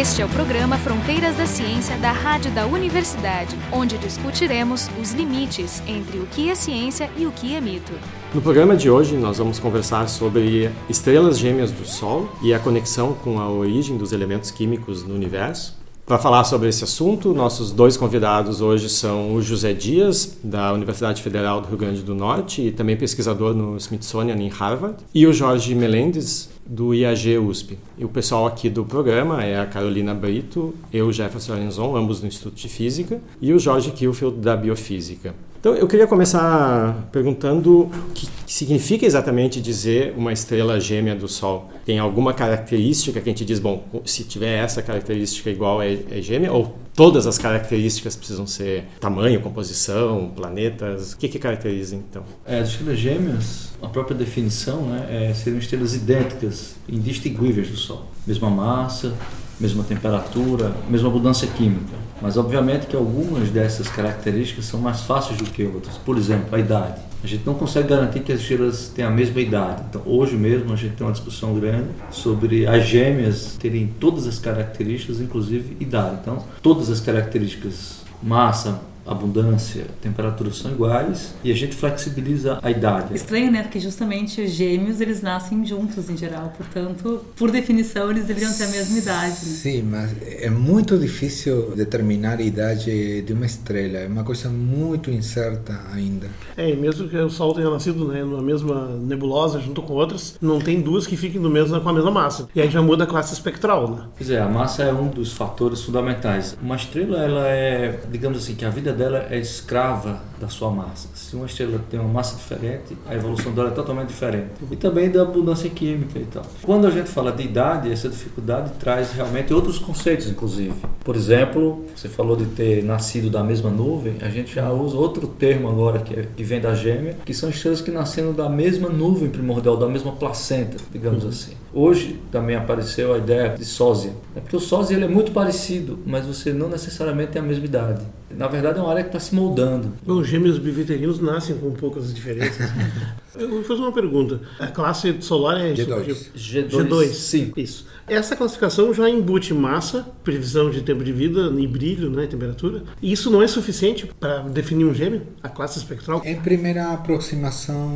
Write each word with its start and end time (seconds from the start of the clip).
Este 0.00 0.22
é 0.22 0.24
o 0.24 0.28
programa 0.30 0.78
Fronteiras 0.78 1.36
da 1.36 1.44
Ciência 1.44 1.94
da 1.98 2.10
Rádio 2.10 2.50
da 2.52 2.66
Universidade, 2.66 3.54
onde 3.70 3.98
discutiremos 3.98 4.88
os 4.98 5.12
limites 5.12 5.82
entre 5.86 6.16
o 6.18 6.24
que 6.24 6.48
é 6.48 6.54
ciência 6.54 7.10
e 7.18 7.26
o 7.26 7.30
que 7.30 7.54
é 7.54 7.60
mito. 7.60 7.92
No 8.32 8.40
programa 8.40 8.74
de 8.74 8.88
hoje, 8.88 9.14
nós 9.18 9.36
vamos 9.36 9.58
conversar 9.58 10.08
sobre 10.08 10.70
estrelas 10.88 11.38
gêmeas 11.38 11.70
do 11.70 11.86
Sol 11.86 12.30
e 12.42 12.54
a 12.54 12.58
conexão 12.58 13.12
com 13.12 13.38
a 13.38 13.50
origem 13.50 13.98
dos 13.98 14.10
elementos 14.14 14.50
químicos 14.50 15.04
no 15.04 15.14
universo. 15.14 15.78
Para 16.06 16.18
falar 16.18 16.44
sobre 16.44 16.70
esse 16.70 16.82
assunto, 16.82 17.34
nossos 17.34 17.70
dois 17.70 17.96
convidados 17.96 18.62
hoje 18.62 18.88
são 18.88 19.34
o 19.34 19.42
José 19.42 19.74
Dias, 19.74 20.38
da 20.42 20.72
Universidade 20.72 21.22
Federal 21.22 21.60
do 21.60 21.68
Rio 21.68 21.76
Grande 21.76 22.02
do 22.02 22.14
Norte 22.14 22.62
e 22.62 22.72
também 22.72 22.96
pesquisador 22.96 23.54
no 23.54 23.76
Smithsonian 23.76 24.34
em 24.34 24.48
Harvard, 24.48 24.96
e 25.14 25.26
o 25.26 25.32
Jorge 25.32 25.74
Melendez, 25.74 26.48
do 26.70 26.94
IAG 26.94 27.36
USP. 27.36 27.76
E 27.98 28.04
o 28.04 28.08
pessoal 28.08 28.46
aqui 28.46 28.70
do 28.70 28.84
programa 28.84 29.42
é 29.42 29.58
a 29.58 29.66
Carolina 29.66 30.14
Brito, 30.14 30.72
eu, 30.92 31.12
Jefferson 31.12 31.54
Arenzon, 31.54 31.96
ambos 31.96 32.20
do 32.20 32.28
Instituto 32.28 32.54
de 32.54 32.68
Física, 32.68 33.20
e 33.40 33.52
o 33.52 33.58
Jorge 33.58 33.90
Kilfield, 33.90 34.38
da 34.38 34.56
Biofísica. 34.56 35.34
Então, 35.58 35.74
eu 35.74 35.86
queria 35.88 36.06
começar 36.06 37.08
perguntando 37.10 37.82
o 37.82 37.90
que 38.14 38.26
significa 38.46 39.04
exatamente 39.04 39.60
dizer 39.60 40.14
uma 40.16 40.32
estrela 40.32 40.78
gêmea 40.78 41.14
do 41.14 41.26
Sol. 41.26 41.68
Tem 41.84 41.98
alguma 41.98 42.32
característica 42.32 43.20
que 43.20 43.28
a 43.28 43.32
gente 43.32 43.44
diz, 43.44 43.58
bom, 43.58 43.84
se 44.04 44.22
tiver 44.22 44.56
essa 44.56 44.80
característica 44.80 45.50
igual 45.50 45.82
é, 45.82 45.98
é 46.10 46.22
gêmea? 46.22 46.52
Ou 46.52 46.76
todas 47.00 47.26
as 47.26 47.38
características 47.38 48.14
precisam 48.14 48.46
ser 48.46 48.84
tamanho, 49.00 49.40
composição, 49.40 50.30
planetas? 50.36 51.14
O 51.14 51.16
que, 51.16 51.30
que 51.30 51.38
caracteriza 51.38 51.96
então? 51.96 52.22
É, 52.44 52.58
as 52.58 52.68
estrelas 52.68 52.98
gêmeas, 52.98 53.70
a 53.80 53.88
própria 53.88 54.14
definição, 54.14 54.82
né, 54.82 55.30
é, 55.30 55.32
seriam 55.32 55.58
estrelas 55.58 55.94
idênticas, 55.94 56.74
indistinguíveis 56.86 57.70
do 57.70 57.76
Sol. 57.78 58.04
Mesma 58.26 58.50
massa, 58.50 59.14
mesma 59.58 59.82
temperatura, 59.82 60.76
mesma 60.90 61.08
abundância 61.08 61.48
química. 61.48 61.96
Mas 62.20 62.36
obviamente 62.36 62.84
que 62.84 62.94
algumas 62.94 63.48
dessas 63.48 63.88
características 63.88 64.66
são 64.66 64.78
mais 64.78 65.00
fáceis 65.00 65.38
do 65.38 65.44
que 65.44 65.64
outras. 65.64 65.96
Por 65.96 66.18
exemplo, 66.18 66.54
a 66.54 66.58
idade. 66.58 67.00
A 67.22 67.26
gente 67.26 67.44
não 67.44 67.54
consegue 67.54 67.88
garantir 67.88 68.20
que 68.20 68.32
as 68.32 68.40
estrelas 68.40 68.88
tenham 68.88 69.10
a 69.10 69.14
mesma 69.14 69.40
idade. 69.40 69.82
Então, 69.88 70.02
hoje 70.06 70.36
mesmo 70.36 70.72
a 70.72 70.76
gente 70.76 70.96
tem 70.96 71.06
uma 71.06 71.12
discussão 71.12 71.54
grande 71.54 71.88
sobre 72.10 72.66
as 72.66 72.86
gêmeas 72.86 73.56
terem 73.60 73.92
todas 74.00 74.26
as 74.26 74.38
características, 74.38 75.20
inclusive 75.20 75.76
idade. 75.78 76.18
Então, 76.22 76.42
todas 76.62 76.88
as 76.88 76.98
características 77.00 78.00
massa, 78.22 78.80
abundância, 79.12 79.86
temperatura 80.00 80.52
são 80.52 80.70
iguais 80.70 81.34
e 81.42 81.50
a 81.50 81.54
gente 81.54 81.74
flexibiliza 81.74 82.58
a 82.62 82.70
idade. 82.70 83.14
Estranho, 83.14 83.50
né? 83.50 83.62
Porque 83.62 83.80
justamente 83.80 84.40
os 84.40 84.50
gêmeos 84.50 85.00
eles 85.00 85.20
nascem 85.20 85.64
juntos 85.66 86.08
em 86.08 86.16
geral, 86.16 86.52
portanto, 86.56 87.24
por 87.36 87.50
definição 87.50 88.10
eles 88.10 88.24
deveriam 88.24 88.52
ter 88.52 88.64
a 88.64 88.68
mesma 88.68 88.98
idade. 88.98 89.30
Né? 89.30 89.34
Sim, 89.34 89.82
mas 89.82 90.10
é 90.22 90.48
muito 90.48 90.96
difícil 90.96 91.72
determinar 91.74 92.38
a 92.38 92.42
idade 92.42 93.22
de 93.22 93.32
uma 93.32 93.46
estrela, 93.46 93.98
é 93.98 94.06
uma 94.06 94.24
coisa 94.24 94.48
muito 94.48 95.10
incerta 95.10 95.80
ainda. 95.92 96.28
É, 96.56 96.70
e 96.70 96.76
mesmo 96.76 97.08
que 97.08 97.16
o 97.16 97.30
Sol 97.30 97.54
tenha 97.54 97.68
nascido 97.68 98.06
né, 98.08 98.22
numa 98.22 98.42
mesma 98.42 98.86
nebulosa 98.96 99.60
junto 99.60 99.82
com 99.82 99.94
outras, 99.94 100.36
não 100.40 100.60
tem 100.60 100.80
duas 100.80 101.06
que 101.06 101.16
fiquem 101.16 101.40
do 101.40 101.50
mesmo, 101.50 101.80
com 101.80 101.88
a 101.88 101.92
mesma 101.92 102.10
massa. 102.10 102.48
E 102.54 102.60
aí 102.60 102.70
já 102.70 102.80
muda 102.80 103.04
a 103.04 103.06
classe 103.06 103.32
espectral, 103.32 103.90
né? 103.90 104.02
Pois 104.16 104.30
é, 104.30 104.40
a 104.40 104.48
massa 104.48 104.84
é 104.84 104.92
um 104.92 105.08
dos 105.08 105.32
fatores 105.32 105.82
fundamentais. 105.82 106.56
Uma 106.62 106.76
estrela, 106.76 107.18
ela 107.18 107.48
é, 107.48 108.00
digamos 108.10 108.38
assim, 108.38 108.54
que 108.54 108.64
a 108.64 108.70
vida 108.70 108.92
dela 109.00 109.26
é 109.30 109.38
escrava 109.38 110.20
da 110.38 110.48
sua 110.48 110.70
massa. 110.70 111.08
Se 111.14 111.34
uma 111.34 111.46
estrela 111.46 111.80
tem 111.90 111.98
uma 111.98 112.08
massa 112.08 112.36
diferente, 112.36 112.96
a 113.06 113.14
evolução 113.14 113.52
dela 113.52 113.68
é 113.68 113.72
totalmente 113.72 114.08
diferente. 114.08 114.48
E 114.70 114.76
também 114.76 115.10
da 115.10 115.22
abundância 115.22 115.70
química 115.70 116.18
e 116.18 116.24
tal. 116.24 116.42
Quando 116.62 116.86
a 116.86 116.90
gente 116.90 117.08
fala 117.08 117.32
de 117.32 117.42
idade, 117.42 117.90
essa 117.90 118.08
dificuldade 118.08 118.72
traz 118.78 119.12
realmente 119.12 119.54
outros 119.54 119.78
conceitos, 119.78 120.28
inclusive. 120.28 120.74
Por 121.02 121.16
exemplo, 121.16 121.84
você 121.94 122.08
falou 122.08 122.36
de 122.36 122.44
ter 122.46 122.84
nascido 122.84 123.30
da 123.30 123.42
mesma 123.42 123.70
nuvem, 123.70 124.16
a 124.20 124.28
gente 124.28 124.54
já 124.54 124.70
usa 124.70 124.96
outro 124.96 125.26
termo 125.26 125.68
agora 125.68 126.00
que, 126.00 126.18
é, 126.18 126.26
que 126.36 126.44
vem 126.44 126.60
da 126.60 126.74
gêmea, 126.74 127.16
que 127.24 127.32
são 127.32 127.48
estrelas 127.48 127.80
que 127.80 127.90
nasceram 127.90 128.32
da 128.32 128.48
mesma 128.48 128.88
nuvem 128.88 129.30
primordial, 129.30 129.76
da 129.76 129.88
mesma 129.88 130.12
placenta, 130.12 130.76
digamos 130.92 131.24
uhum. 131.24 131.30
assim. 131.30 131.52
Hoje 131.72 132.20
também 132.30 132.56
apareceu 132.56 133.14
a 133.14 133.18
ideia 133.18 133.50
de 133.50 133.64
sósia. 133.64 134.12
É 134.34 134.40
porque 134.40 134.56
o 134.56 134.60
sósia 134.60 134.94
ele 134.94 135.04
é 135.04 135.08
muito 135.08 135.32
parecido, 135.32 135.98
mas 136.04 136.26
você 136.26 136.52
não 136.52 136.68
necessariamente 136.68 137.32
tem 137.32 137.42
a 137.42 137.44
mesma 137.44 137.64
idade. 137.64 138.02
Na 138.30 138.46
verdade, 138.46 138.78
é 138.78 138.82
uma 138.82 138.90
área 138.90 139.02
que 139.02 139.08
está 139.08 139.18
se 139.18 139.34
moldando. 139.34 139.92
Os 140.06 140.26
gêmeos 140.26 140.58
biviterinos 140.58 141.20
nascem 141.20 141.56
com 141.56 141.72
poucas 141.72 142.14
diferenças. 142.14 142.70
Eu 143.34 143.48
vou 143.48 143.62
fazer 143.62 143.80
uma 143.80 143.92
pergunta. 143.92 144.40
A 144.58 144.66
classe 144.66 145.16
solar 145.20 145.60
é 145.60 145.72
G2. 145.72 146.32
G2. 146.36 146.68
G2. 146.68 147.06
Sim. 147.12 147.52
Isso. 147.56 147.86
Essa 148.08 148.34
classificação 148.34 148.92
já 148.92 149.08
embute 149.08 149.54
massa, 149.54 150.04
previsão 150.24 150.68
de 150.68 150.82
tempo 150.82 151.04
de 151.04 151.12
vida 151.12 151.52
e 151.56 151.66
brilho, 151.66 152.10
né, 152.10 152.26
temperatura. 152.26 152.82
E 153.00 153.12
isso 153.12 153.30
não 153.30 153.40
é 153.40 153.46
suficiente 153.46 154.06
para 154.18 154.40
definir 154.40 154.84
um 154.84 154.92
gêmeo, 154.92 155.22
a 155.42 155.48
classe 155.48 155.78
espectral? 155.78 156.20
Em 156.24 156.40
primeira 156.40 156.92
aproximação, 156.92 157.88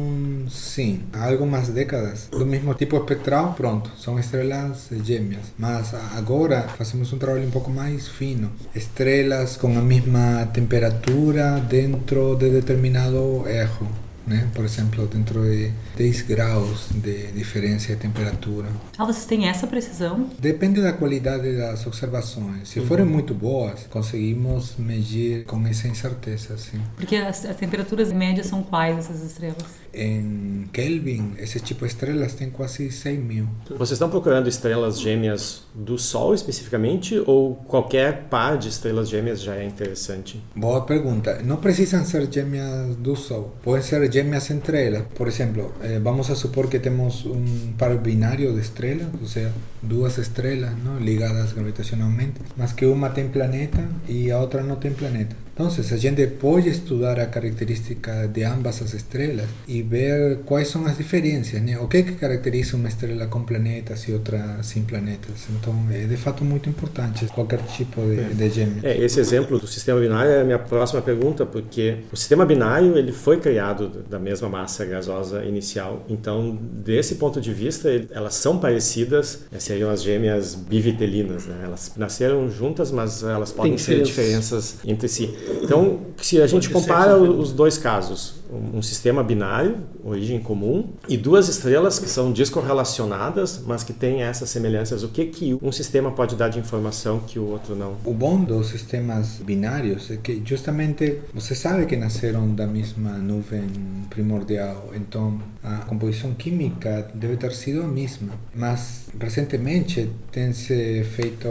sim. 0.48 1.02
Há 1.12 1.28
algumas 1.30 1.68
décadas 1.68 2.28
do 2.30 2.46
mesmo 2.46 2.72
tipo 2.74 2.96
espectral, 2.96 3.54
pronto, 3.64 3.90
são 3.98 4.18
estrelas 4.18 4.90
gêmeas. 5.02 5.46
Mas 5.56 5.94
agora 6.14 6.68
fazemos 6.76 7.10
um 7.14 7.18
trabalho 7.18 7.46
um 7.46 7.50
pouco 7.50 7.70
mais 7.70 8.06
fino. 8.06 8.52
Estrelas 8.74 9.56
com 9.56 9.78
a 9.78 9.80
mesma 9.80 10.46
temperatura 10.52 11.58
dentro 11.66 12.36
de 12.36 12.50
determinado 12.50 13.48
erro 13.48 13.88
né? 14.26 14.48
Por 14.54 14.64
exemplo, 14.64 15.06
dentro 15.06 15.42
de 15.42 15.70
10 15.96 16.22
graus 16.22 16.88
de 16.94 17.30
diferença 17.32 17.88
de 17.88 17.96
temperatura. 17.96 18.68
Ah, 18.96 19.04
vocês 19.04 19.26
têm 19.26 19.48
essa 19.48 19.66
precisão? 19.66 20.30
Depende 20.38 20.80
da 20.80 20.92
qualidade 20.92 21.56
das 21.56 21.86
observações. 21.86 22.70
Se 22.70 22.80
uhum. 22.80 22.86
forem 22.86 23.04
muito 23.04 23.34
boas, 23.34 23.86
conseguimos 23.90 24.76
medir 24.78 25.44
com 25.44 25.66
essa 25.66 25.88
incerteza, 25.88 26.56
sim. 26.56 26.80
Porque 26.96 27.16
as, 27.16 27.44
as 27.44 27.56
temperaturas 27.56 28.12
médias 28.12 28.46
são 28.46 28.62
quais 28.62 28.98
essas 28.98 29.22
estrelas? 29.22 29.83
Em 29.94 30.68
Kelvin, 30.72 31.34
esse 31.38 31.60
tipo 31.60 31.86
de 31.86 31.92
estrelas 31.92 32.34
tem 32.34 32.50
quase 32.50 32.90
100 32.90 33.18
mil. 33.18 33.48
Vocês 33.70 33.92
estão 33.92 34.10
procurando 34.10 34.48
estrelas 34.48 35.00
gêmeas 35.00 35.62
do 35.74 35.96
Sol 35.96 36.34
especificamente 36.34 37.22
ou 37.26 37.54
qualquer 37.54 38.24
par 38.24 38.58
de 38.58 38.68
estrelas 38.68 39.08
gêmeas 39.08 39.40
já 39.40 39.54
é 39.54 39.64
interessante? 39.64 40.42
Boa 40.54 40.82
pergunta. 40.82 41.40
Não 41.44 41.58
precisam 41.58 42.04
ser 42.04 42.30
gêmeas 42.30 42.96
do 42.96 43.14
Sol. 43.14 43.54
Podem 43.62 43.82
ser 43.82 44.12
gêmeas 44.12 44.50
entre 44.50 44.86
elas. 44.86 45.04
Por 45.14 45.28
exemplo, 45.28 45.72
eh, 45.80 46.00
vamos 46.02 46.30
a 46.30 46.34
supor 46.34 46.68
que 46.68 46.78
temos 46.78 47.24
um 47.24 47.72
par 47.78 47.96
binário 47.96 48.52
de 48.52 48.60
estrelas, 48.60 49.08
ou 49.20 49.28
seja, 49.28 49.52
duas 49.82 50.18
estrelas 50.18 50.72
não, 50.82 50.98
ligadas 50.98 51.52
gravitacionalmente, 51.52 52.40
mas 52.56 52.72
que 52.72 52.86
uma 52.86 53.10
tem 53.10 53.28
planeta 53.28 53.88
e 54.08 54.30
a 54.30 54.40
outra 54.40 54.62
não 54.62 54.76
tem 54.76 54.92
planeta. 54.92 55.43
Então, 55.54 55.68
a 55.68 55.96
gente 55.96 56.26
pode 56.26 56.68
estudar 56.68 57.16
a 57.20 57.26
característica 57.26 58.26
de 58.26 58.42
ambas 58.42 58.82
as 58.82 58.92
estrelas 58.92 59.46
e 59.68 59.82
ver 59.82 60.40
quais 60.44 60.66
são 60.66 60.84
as 60.84 60.98
diferenças, 60.98 61.62
né? 61.62 61.78
O 61.78 61.86
que, 61.86 62.02
que 62.02 62.12
caracteriza 62.14 62.76
uma 62.76 62.88
estrela 62.88 63.28
com 63.28 63.44
planetas 63.44 64.02
e 64.08 64.12
outra 64.12 64.60
sem 64.64 64.82
planetas. 64.82 65.46
Então, 65.50 65.72
é 65.92 66.06
de 66.06 66.16
fato 66.16 66.44
muito 66.44 66.68
importante 66.68 67.26
qualquer 67.26 67.60
tipo 67.66 68.00
de, 68.00 68.34
de 68.34 68.50
gêmeo. 68.50 68.80
É, 68.82 68.98
esse 68.98 69.20
exemplo 69.20 69.56
do 69.56 69.68
sistema 69.68 70.00
binário 70.00 70.32
é 70.32 70.40
a 70.40 70.44
minha 70.44 70.58
próxima 70.58 71.00
pergunta, 71.00 71.46
porque 71.46 71.98
o 72.12 72.16
sistema 72.16 72.44
binário 72.44 72.98
ele 72.98 73.12
foi 73.12 73.38
criado 73.38 74.04
da 74.10 74.18
mesma 74.18 74.48
massa 74.48 74.84
gasosa 74.84 75.44
inicial. 75.44 76.04
Então, 76.08 76.58
desse 76.60 77.14
ponto 77.14 77.40
de 77.40 77.52
vista, 77.52 77.88
elas 78.10 78.34
são 78.34 78.58
parecidas, 78.58 79.44
seriam 79.56 79.88
as 79.88 80.02
gêmeas 80.02 80.56
bivitelinas, 80.56 81.46
né? 81.46 81.60
Elas 81.62 81.92
nasceram 81.96 82.50
juntas, 82.50 82.90
mas 82.90 83.22
elas 83.22 83.52
podem 83.52 83.76
ter 83.76 84.02
diferenças 84.02 84.78
entre 84.84 85.06
si. 85.06 85.43
Então, 85.62 86.00
se 86.20 86.40
a 86.40 86.46
gente 86.46 86.70
compara 86.70 87.16
os 87.16 87.52
dois 87.52 87.78
casos, 87.78 88.34
um 88.50 88.82
sistema 88.82 89.22
binário, 89.22 89.78
origem 90.02 90.38
comum, 90.38 90.90
e 91.08 91.16
duas 91.16 91.48
estrelas 91.48 91.98
que 91.98 92.08
são 92.08 92.32
descorrelacionadas, 92.32 93.62
mas 93.66 93.82
que 93.82 93.92
têm 93.92 94.22
essas 94.22 94.50
semelhanças. 94.50 95.02
O 95.02 95.08
que 95.08 95.26
que 95.26 95.58
um 95.62 95.72
sistema 95.72 96.10
pode 96.10 96.36
dar 96.36 96.48
de 96.48 96.58
informação 96.58 97.20
que 97.20 97.38
o 97.38 97.46
outro 97.46 97.74
não? 97.74 97.96
O 98.04 98.12
bom 98.12 98.42
dos 98.42 98.68
sistemas 98.68 99.38
binários 99.44 100.10
é 100.10 100.16
que 100.16 100.42
justamente 100.44 101.20
você 101.32 101.54
sabe 101.54 101.86
que 101.86 101.96
nasceram 101.96 102.54
da 102.54 102.66
mesma 102.66 103.12
nuvem 103.12 103.64
primordial, 104.10 104.90
então 104.94 105.40
a 105.62 105.78
composição 105.78 106.34
química 106.34 107.10
deve 107.14 107.36
ter 107.36 107.52
sido 107.52 107.82
a 107.82 107.88
mesma. 107.88 108.32
Mas 108.54 109.06
recentemente 109.18 110.10
tem 110.30 110.52
se 110.52 111.04
feito 111.04 111.48